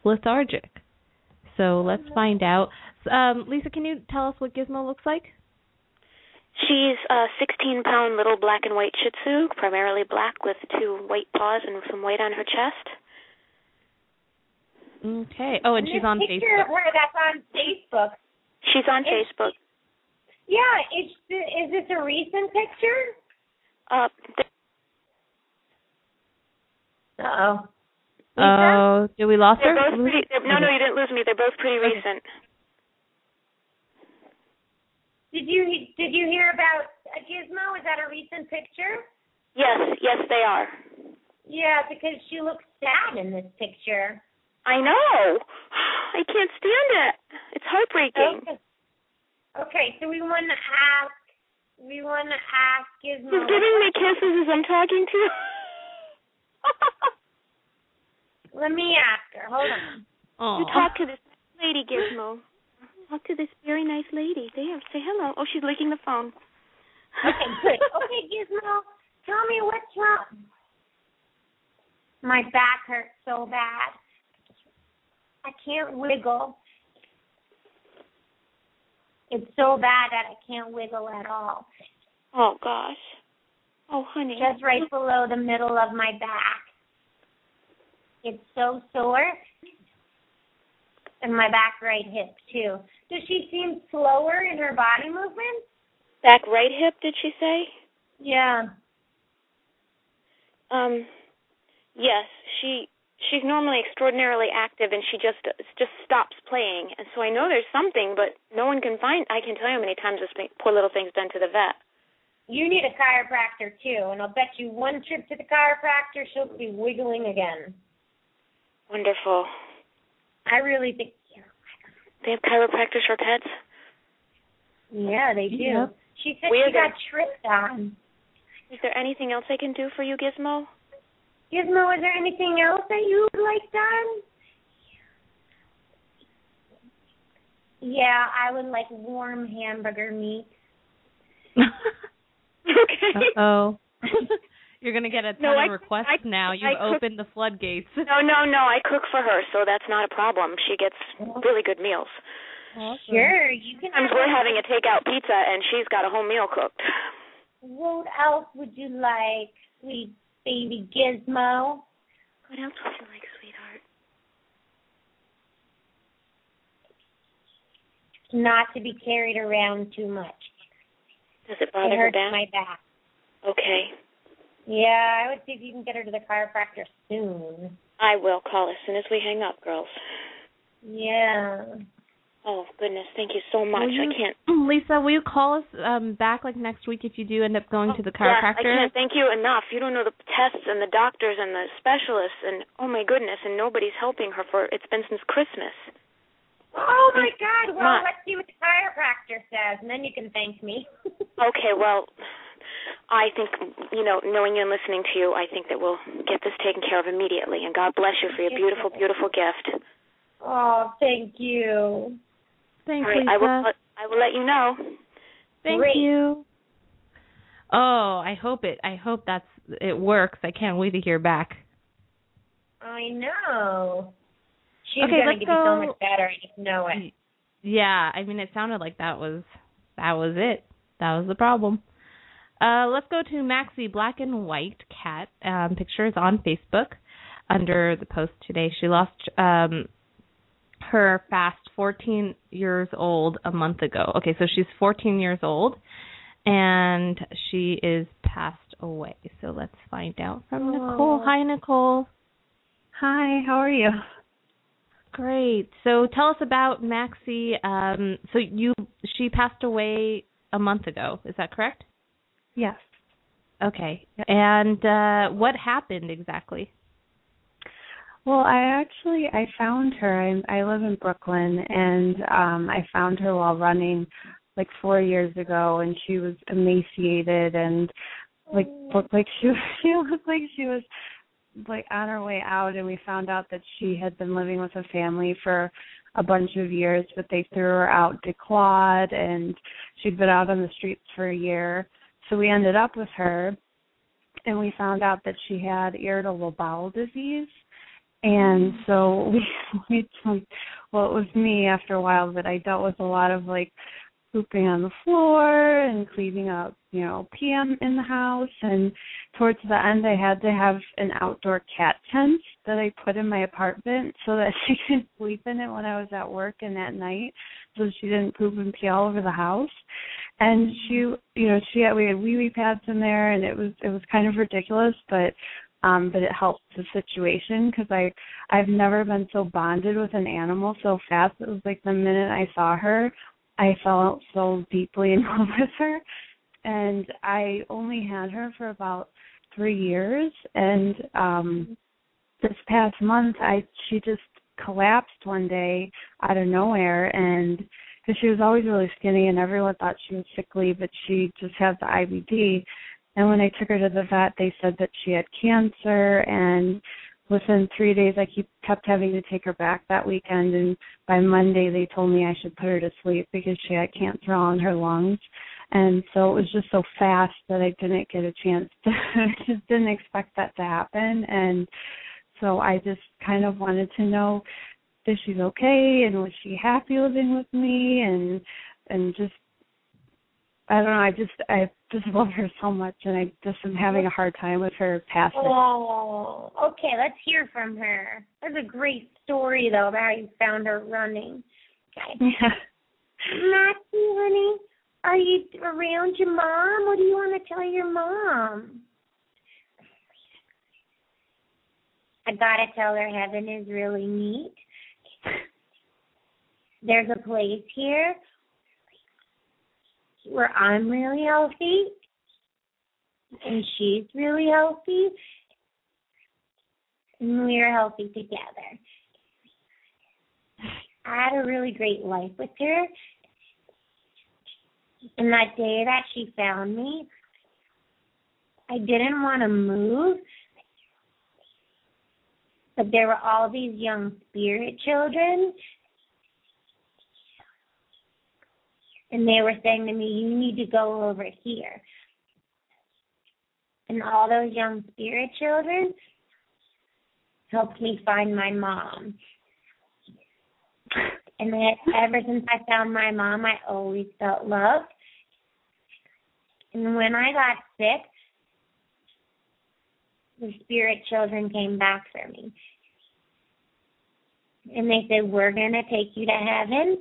[0.04, 0.68] lethargic.
[1.56, 2.70] So let's find out.
[3.11, 5.24] Um, Lisa, can you tell us what Gizmo looks like?
[6.68, 11.28] She's a 16 pound little black and white Shih Tzu, primarily black with two white
[11.36, 12.86] paws and some white on her chest.
[15.05, 15.61] Okay.
[15.64, 16.61] Oh, and she's on picture Facebook.
[16.61, 18.11] of her that's on Facebook.
[18.72, 19.53] She's on Is Facebook.
[20.46, 23.01] Yeah, is is this a recent picture?
[23.90, 24.48] Uh, th-
[27.18, 27.59] Uh oh.
[28.36, 29.96] Oh, did we lost they're her?
[29.96, 30.26] pretty.
[30.44, 31.22] No, no, you didn't lose me.
[31.24, 31.96] They're both pretty Okay.
[31.96, 32.22] recent.
[35.32, 37.78] Did you did you hear about a Gizmo?
[37.78, 39.06] Is that a recent picture?
[39.54, 40.66] Yes, yes, they are.
[41.46, 44.22] Yeah, because she looks sad in this picture.
[44.66, 45.38] I know.
[46.14, 47.14] I can't stand it.
[47.54, 48.42] It's heartbreaking.
[48.42, 48.58] Okay.
[49.58, 51.14] Okay, so we want to ask.
[51.78, 53.30] We want to ask Gizmo.
[53.30, 55.30] He's giving me kisses as I'm talking to you.
[58.60, 59.48] Let me ask her.
[59.48, 60.06] Hold on.
[60.60, 61.18] You talk to this
[61.62, 62.38] lady, Gizmo.
[63.11, 64.48] Talk to this very nice lady.
[64.54, 65.34] There, say hello.
[65.36, 66.32] Oh, she's licking the phone.
[67.26, 67.78] Okay, good.
[68.00, 68.80] Okay, Gizmo,
[69.26, 70.44] tell me what's wrong.
[72.22, 73.90] My back hurts so bad.
[75.44, 76.56] I can't wiggle.
[79.30, 81.66] It's so bad that I can't wiggle at all.
[82.34, 82.96] Oh gosh.
[83.90, 84.38] Oh, honey.
[84.38, 86.62] Just right below the middle of my back.
[88.22, 89.32] It's so sore.
[91.22, 92.78] And my back right hip too.
[93.10, 95.64] Does she seem slower in her body movement?
[96.22, 97.64] Back right hip, did she say?
[98.18, 98.68] Yeah.
[100.70, 101.06] Um,
[101.94, 102.24] yes.
[102.60, 102.88] She
[103.28, 105.44] she's normally extraordinarily active, and she just
[105.76, 106.88] just stops playing.
[106.96, 109.26] And so I know there's something, but no one can find.
[109.28, 111.76] I can tell you how many times this poor little thing's been to the vet.
[112.48, 116.56] You need a chiropractor too, and I'll bet you one trip to the chiropractor she'll
[116.56, 117.72] be wiggling again.
[118.90, 119.46] Wonderful.
[120.47, 121.12] I really think
[122.24, 123.51] They have chiropractors for pets.
[124.93, 125.57] yeah, they do.
[125.57, 125.97] Yep.
[126.22, 127.97] She said Where she got tripped on.
[128.70, 130.66] Is there anything else I can do for you, Gizmo?
[131.53, 134.22] Gizmo, is there anything else that you would like done?
[137.80, 140.47] Yeah, I would like warm hamburger meat.
[141.57, 143.28] okay.
[143.36, 143.78] oh.
[144.80, 146.52] You're gonna get a ton No, I- of requests I- now.
[146.52, 147.88] You've cook- opened the floodgates.
[147.96, 148.58] No, no, no.
[148.58, 150.56] I cook for her, so that's not a problem.
[150.66, 150.96] She gets
[151.44, 152.08] really good meals.
[153.06, 153.90] Sure, you can.
[153.92, 156.80] Sometimes have we're having a takeout pizza, and she's got a whole meal cooked.
[157.60, 160.12] What else would you like, sweet
[160.44, 161.82] baby Gizmo?
[162.48, 163.82] What else would you like, sweetheart?
[168.32, 170.34] Not to be carried around too much.
[171.48, 172.32] Does it It bother her hurts back?
[172.32, 172.80] my back.
[173.44, 173.92] Okay.
[174.70, 177.76] Yeah, I would see if you can get her to the chiropractor soon.
[177.98, 179.88] I will call as soon as we hang up, girls.
[180.86, 181.64] Yeah.
[182.46, 183.90] Oh goodness, thank you so much.
[183.90, 184.36] You- I can't.
[184.70, 187.68] Lisa, will you call us um back like next week if you do end up
[187.68, 188.30] going to the chiropractor?
[188.30, 188.78] Yes, I chiropractor?
[188.78, 189.64] can't thank you enough.
[189.74, 193.42] You don't know the tests and the doctors and the specialists and oh my goodness,
[193.44, 195.74] and nobody's helping her for it's been since Christmas.
[196.72, 197.74] Oh my God!
[197.74, 200.86] Well, Not- let's see what the chiropractor says, and then you can thank me.
[201.40, 202.04] Okay, well,
[203.10, 203.50] I think
[203.92, 205.98] you know, knowing you and listening to you, I think that we'll
[206.28, 207.64] get this taken care of immediately.
[207.64, 209.82] And God bless you for your beautiful, beautiful gift.
[210.44, 212.16] oh, thank you.
[212.86, 213.30] Thanks, All right, Lisa.
[213.30, 213.62] I will.
[213.62, 214.76] Let, I will let you know.
[215.62, 215.96] Thank Great.
[215.96, 216.44] you.
[217.72, 218.78] Oh, I hope it.
[218.82, 219.44] I hope that's
[219.80, 220.38] it works.
[220.42, 221.56] I can't wait to hear back.
[222.82, 224.12] I know.
[224.94, 226.28] She's Okay, gonna let's get you so much better.
[226.28, 227.12] I just know it.
[227.62, 229.42] Yeah, I mean, it sounded like that was
[229.96, 230.64] that was it.
[230.98, 231.82] That was the problem.
[232.61, 235.28] Uh, let's go to Maxie Black and White Cat.
[235.42, 236.92] Um, picture is on Facebook
[237.48, 238.70] under the post today.
[238.80, 239.86] She lost um,
[240.90, 244.12] her fast 14 years old a month ago.
[244.16, 245.76] Okay, so she's 14 years old,
[246.44, 247.18] and
[247.50, 249.16] she is passed away.
[249.40, 251.22] So let's find out from Nicole.
[251.24, 252.06] Hi, Nicole.
[253.00, 253.90] Hi, how are you?
[255.12, 255.70] Great.
[255.82, 257.54] So tell us about Maxie.
[257.64, 258.74] Um, so you
[259.16, 261.20] she passed away a month ago.
[261.24, 261.84] Is that correct?
[262.61, 262.76] Yes.
[263.62, 264.06] Okay.
[264.28, 266.70] And uh, what happened exactly?
[268.26, 270.20] Well, I actually I found her.
[270.20, 274.06] I I live in Brooklyn and um I found her while running
[274.58, 277.90] like 4 years ago and she was emaciated and
[278.52, 279.50] like looked like she
[279.82, 280.82] she looked like she was
[281.66, 284.76] like on her way out and we found out that she had been living with
[284.76, 285.72] a family for
[286.16, 289.54] a bunch of years, but they threw her out declawed and
[290.02, 291.88] she'd been out on the streets for a year.
[292.30, 293.56] So we ended up with her
[294.46, 297.48] and we found out that she had irritable bowel disease.
[298.22, 298.82] And mm-hmm.
[298.86, 299.32] so
[299.90, 300.46] we, we
[300.92, 303.72] well, it was me after a while, but I dealt with a lot of like
[304.32, 308.48] pooping on the floor and cleaning up, you know, PM in the house.
[308.62, 308.92] And
[309.36, 313.28] towards the end, I had to have an outdoor cat tent that I put in
[313.28, 316.78] my apartment so that she could sleep in it when I was at work and
[316.78, 317.34] at night,
[317.76, 319.70] so she didn't poop and pee all over the house.
[320.41, 323.57] And she, you know, she had we had wee wee pads in there, and it
[323.57, 325.34] was it was kind of ridiculous, but
[325.82, 328.12] um but it helped the situation because i
[328.51, 332.30] i've never been so bonded with an animal so fast it was like the minute
[332.30, 333.11] i saw her
[333.61, 336.01] I felt so deeply in love with her.
[336.64, 339.11] And I only had her for about
[339.55, 340.32] three years.
[340.55, 341.76] And um
[342.43, 344.22] this past month, I she just
[344.64, 347.62] collapsed one day out of nowhere, and
[348.11, 351.54] because she was always really skinny, and everyone thought she was sickly, but she just
[351.54, 352.64] had the IBD.
[353.14, 356.82] And when I took her to the vet, they said that she had cancer, and
[357.28, 361.20] within three days I keep kept having to take her back that weekend and by
[361.20, 364.58] Monday they told me I should put her to sleep because she had cancer on
[364.58, 365.20] her lungs.
[365.70, 368.90] And so it was just so fast that I didn't get a chance to
[369.46, 371.68] just didn't expect that to happen and
[372.40, 374.42] so I just kind of wanted to know
[375.07, 378.40] if she's okay and was she happy living with me and
[378.88, 379.32] and just
[380.70, 380.92] I don't know.
[380.92, 384.36] I just I just love her so much, and I just am having a hard
[384.40, 385.40] time with her passing.
[385.42, 386.92] Oh, okay.
[386.96, 388.24] Let's hear from her.
[388.40, 391.42] That's a great story though about how you found her running.
[391.96, 392.24] Okay.
[392.40, 392.55] Yeah.
[393.34, 394.57] Maxie, honey,
[395.05, 396.86] are you around your mom?
[396.86, 398.80] What do you want to tell your mom?
[402.26, 404.55] I gotta tell her heaven is really neat.
[406.82, 408.14] There's a place here
[410.26, 411.84] where I'm really healthy
[413.44, 415.08] and she's really healthy
[417.20, 418.38] and we're healthy together.
[421.04, 422.84] I had a really great life with her.
[425.18, 427.06] And that day that she found me,
[428.68, 430.18] I didn't want to move.
[432.80, 435.52] But there were all these young spirit children
[439.10, 441.82] and they were saying to me, You need to go over here.
[443.90, 445.92] And all those young spirit children
[447.48, 449.12] helped me find my mom.
[451.38, 451.52] And
[451.94, 454.86] ever since I found my mom, I always felt loved.
[456.72, 458.06] And when I got sick,
[460.40, 462.54] the spirit children came back for me.
[464.74, 466.98] And they said, We're going to take you to heaven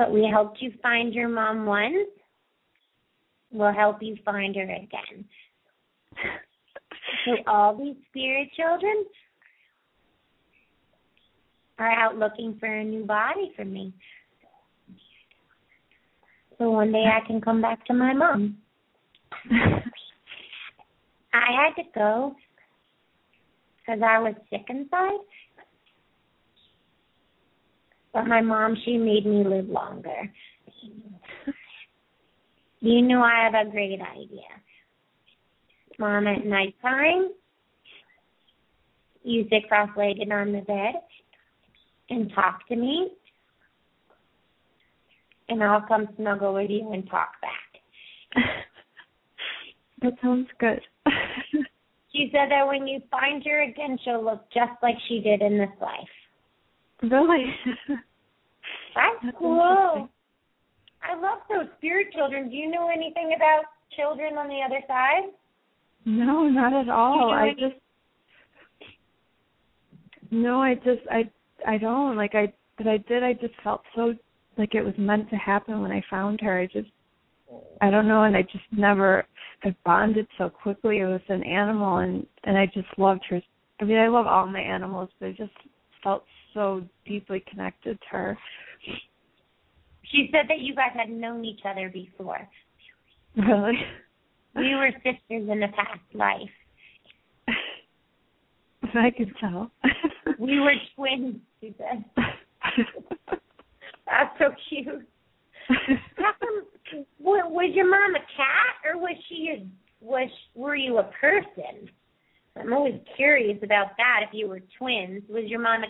[0.00, 2.08] but we helped you find your mom once.
[3.52, 5.26] We'll help you find her again.
[7.26, 9.04] so all these spirit children
[11.78, 13.92] are out looking for a new body for me.
[16.56, 18.56] So one day I can come back to my mom.
[19.50, 19.82] I
[21.32, 22.34] had to go
[23.78, 25.18] because I was sick inside.
[28.12, 30.32] But my mom, she made me live longer.
[32.80, 34.40] you know I have a great idea.
[35.98, 37.28] Mom, at nighttime,
[39.22, 40.94] you sit cross-legged on the bed
[42.08, 43.10] and talk to me,
[45.48, 48.44] and I'll come snuggle with you and talk back.
[50.02, 50.80] that sounds good.
[52.12, 55.58] she said that when you find her again, she'll look just like she did in
[55.58, 56.08] this life.
[57.02, 57.46] Really?
[58.94, 60.08] That's, cool.
[61.02, 62.50] I love those spirit children.
[62.50, 63.64] Do you know anything about
[63.96, 65.30] children on the other side?
[66.04, 67.30] No, not at all.
[67.30, 67.76] I just
[70.30, 71.30] No, I just I
[71.66, 74.14] I don't like I but I did I just felt so
[74.56, 76.58] like it was meant to happen when I found her.
[76.58, 76.90] I just
[77.80, 79.26] I don't know and I just never
[79.64, 83.40] I bonded so quickly with an animal and and I just loved her.
[83.80, 85.52] I mean, I love all my animals, but I just
[86.02, 86.24] felt
[86.54, 88.38] so deeply connected to her.
[90.10, 92.48] She said that you guys had known each other before.
[93.36, 93.78] Really?
[94.56, 96.50] We were sisters in a past life.
[98.94, 99.70] I can tell.
[100.38, 102.04] we were twins, she said.
[104.06, 105.06] That's so cute.
[106.16, 106.64] How come,
[107.20, 109.66] was your mom a cat or was she a
[110.04, 111.88] was were you a person?
[112.56, 114.20] I'm always curious about that.
[114.26, 115.86] If you were twins, was your mom a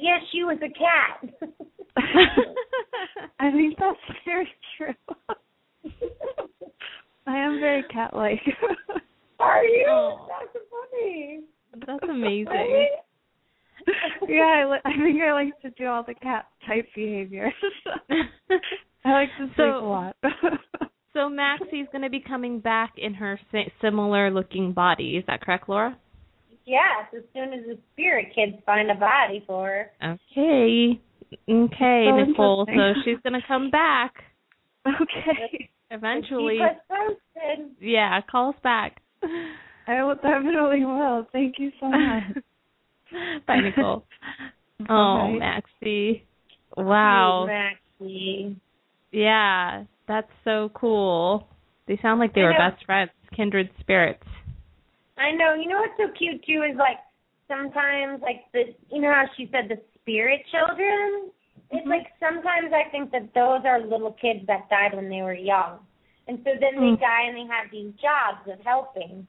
[0.00, 1.50] Yes, she was a cat.
[3.40, 4.94] I think that's very true.
[7.26, 8.40] I am very cat-like.
[9.40, 9.86] Are you?
[9.88, 10.28] Oh.
[10.28, 11.40] That's funny.
[11.84, 12.46] That's amazing.
[12.46, 12.86] Really?
[14.28, 17.52] yeah, I, li- I think I like to do all the cat type behaviors.
[19.04, 20.16] I like to sleep So- a lot.
[21.14, 25.16] So Maxie's going to be coming back in her si- similar looking body.
[25.16, 25.98] Is that correct, Laura?
[26.68, 29.90] Yes, as soon as the spirit kids find a body for her.
[30.04, 31.00] Okay.
[31.48, 32.66] Okay, So Nicole.
[32.66, 34.12] So she's going to come back
[34.86, 35.70] okay.
[35.90, 36.58] eventually.
[36.58, 37.70] Keep us posted.
[37.80, 39.00] Yeah, call us back.
[39.86, 41.26] I will definitely will.
[41.32, 42.22] Thank you so much.
[43.46, 44.04] Bye, Nicole.
[44.88, 45.38] Oh, Bye.
[45.40, 46.24] Maxie.
[46.76, 47.46] Wow.
[47.48, 48.54] Maxie.
[49.10, 51.48] Yeah, that's so cool.
[51.88, 54.22] They sound like they were best friends, kindred spirits.
[55.18, 55.54] I know.
[55.54, 56.98] You know what's so cute too is like
[57.48, 61.30] sometimes like the you know how she said the spirit children.
[61.70, 61.90] It's Mhm.
[61.90, 65.80] like sometimes I think that those are little kids that died when they were young,
[66.28, 67.00] and so then they Mm.
[67.00, 69.26] die and they have these jobs of helping,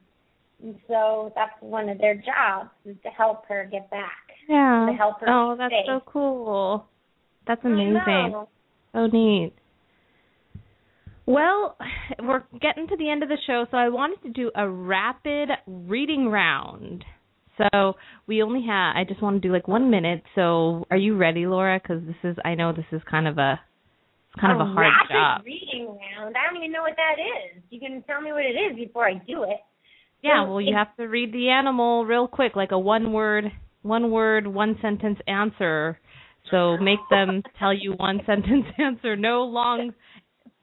[0.62, 4.32] and so that's one of their jobs is to help her get back.
[4.48, 4.86] Yeah.
[4.86, 5.86] To help her Oh, that's stay.
[5.86, 6.86] so cool.
[7.46, 8.46] That's amazing.
[8.92, 9.52] So neat.
[11.30, 11.76] Well,
[12.22, 15.50] we're getting to the end of the show, so I wanted to do a rapid
[15.66, 17.04] reading round.
[17.56, 17.94] So
[18.26, 18.96] we only have.
[18.96, 20.22] I just want to do like one minute.
[20.34, 21.78] So are you ready, Laura?
[21.80, 22.36] Because this is.
[22.44, 23.60] I know this is kind of a.
[24.32, 25.42] It's kind of a hard rapid job.
[25.44, 26.36] reading round.
[26.36, 27.62] I don't even know what that is.
[27.70, 29.58] You can tell me what it is before I do it.
[30.22, 30.44] Yeah.
[30.44, 33.46] So Well, you have to read the animal real quick, like a one word,
[33.82, 35.98] one word, one sentence answer.
[36.50, 39.16] So make them tell you one sentence answer.
[39.16, 39.92] No long,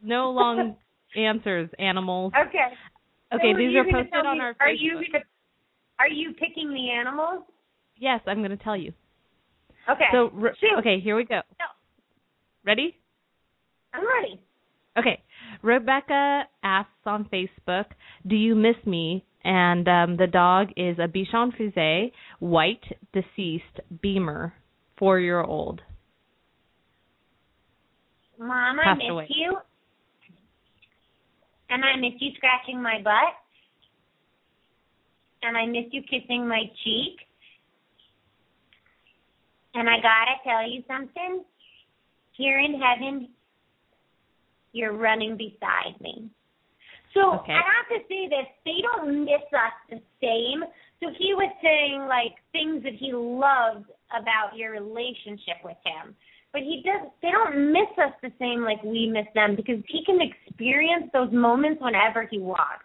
[0.04, 0.76] no long
[1.16, 1.70] answers.
[1.80, 2.34] Animals.
[2.48, 2.58] Okay.
[3.34, 4.78] Okay, So these are posted on me- our Are Facebook.
[4.80, 5.24] you gonna,
[6.00, 7.44] are you picking the animals?
[7.98, 8.94] Yes, I'm going to tell you.
[9.90, 10.06] Okay.
[10.12, 11.42] So, re- okay, here we go.
[11.60, 11.66] No.
[12.66, 12.96] Ready?
[13.94, 14.40] I'm ready.
[14.98, 15.22] Okay.
[15.62, 17.86] Rebecca asks on Facebook,
[18.28, 22.84] "Do you miss me?" And um, the dog is a Bichon Frise, white,
[23.14, 24.54] deceased, Beamer,
[25.00, 25.82] four-year-old.
[28.40, 29.28] Mom, I miss away.
[29.30, 29.58] you.
[31.70, 33.34] And I miss you scratching my butt.
[35.44, 37.20] And I miss you kissing my cheek.
[39.74, 41.44] And I gotta tell you something.
[42.34, 43.30] Here in heaven,
[44.72, 46.30] you're running beside me.
[47.14, 47.54] So Okay.
[47.54, 50.64] I have to say this, they don't miss us the same.
[51.00, 56.16] So he was saying like things that he loved about your relationship with him.
[56.58, 60.04] But he does they don't miss us the same like we miss them because he
[60.04, 62.84] can experience those moments whenever he wants.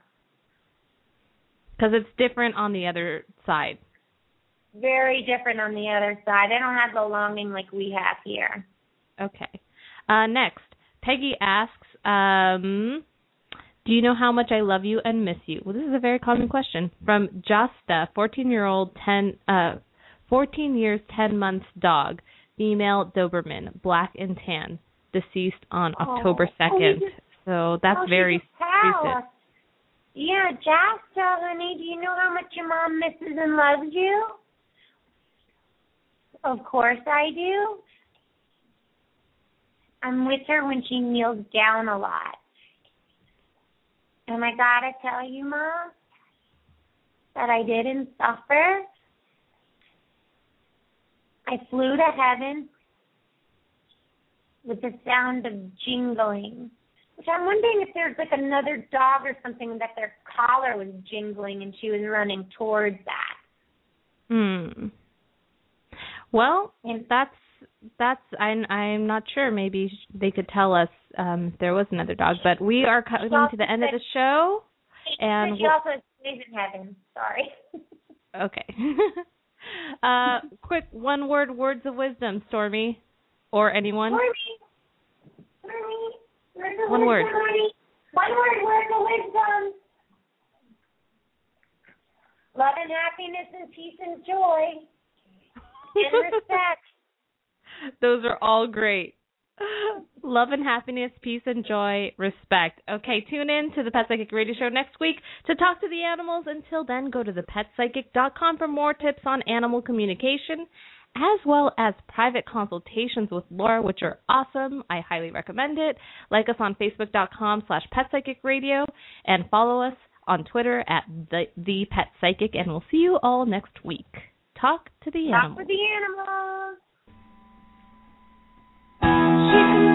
[1.74, 3.78] Because it's different on the other side.
[4.78, 6.50] Very different on the other side.
[6.50, 8.66] They don't have the longing like we have here.
[9.18, 9.48] Okay.
[10.06, 10.64] Uh, next,
[11.02, 13.02] Peggy asks, um,
[13.86, 15.98] "Do you know how much I love you and miss you?" Well, this is a
[15.98, 19.76] very common question from Josta, 14-year-old, 10, uh,
[20.28, 22.20] 14 years, 10 months dog,
[22.62, 24.78] female Doberman, black and tan,
[25.12, 26.04] deceased on Oh.
[26.16, 27.00] October Oh, 2nd.
[27.00, 29.04] you just- so that's oh, very she's a pal.
[29.04, 29.24] recent.
[30.14, 34.26] Yeah, Jasta, honey, do you know how much your mom misses and loves you?
[36.44, 37.82] Of course I do.
[40.04, 42.38] I'm with her when she kneels down a lot.
[44.28, 45.90] And I gotta tell you, Mom,
[47.34, 48.82] that I didn't suffer.
[51.49, 52.68] I flew to heaven
[54.64, 55.53] with the sound of
[55.84, 56.70] jingling.
[57.16, 61.62] Which I'm wondering if there's like another dog or something that their collar was jingling
[61.62, 64.34] and she was running towards that.
[64.34, 64.86] Hmm.
[66.32, 67.34] Well, And that's
[67.99, 69.51] that's I'm I'm not sure.
[69.51, 70.88] Maybe they could tell us
[71.18, 74.01] um if there was another dog, but we are coming to the end of the
[74.14, 74.62] show.
[75.18, 76.97] And she also stays in heaven.
[77.14, 77.49] Sorry.
[78.34, 78.64] Okay.
[80.02, 83.02] uh quick one word words of wisdom, Stormy
[83.52, 84.12] or anyone.
[84.12, 84.32] Stormy,
[85.64, 86.10] Stormy,
[86.54, 87.26] words of One wisdom, word.
[87.28, 87.72] honey.
[88.12, 89.72] One word, words of wisdom.
[92.54, 94.84] Love and happiness and peace and joy
[95.96, 96.84] and respect.
[98.00, 99.14] Those are all great.
[100.22, 102.80] Love and happiness, peace and joy, respect.
[102.88, 106.03] Okay, tune in to the Pet Psychic Radio Show next week to talk to the
[106.03, 106.46] animals.
[106.46, 110.66] Until then, go to thepetpsychic.com for more tips on animal communication,
[111.16, 114.82] as well as private consultations with Laura, which are awesome.
[114.88, 115.96] I highly recommend it.
[116.30, 118.86] Like us on facebook.com slash petpsychicradio
[119.26, 119.96] and follow us
[120.26, 124.07] on Twitter at the, the Pet Psychic, and we'll see you all next week.
[124.61, 125.59] Talk to the Talk animals.
[125.59, 126.78] with the animals.
[129.51, 129.91] She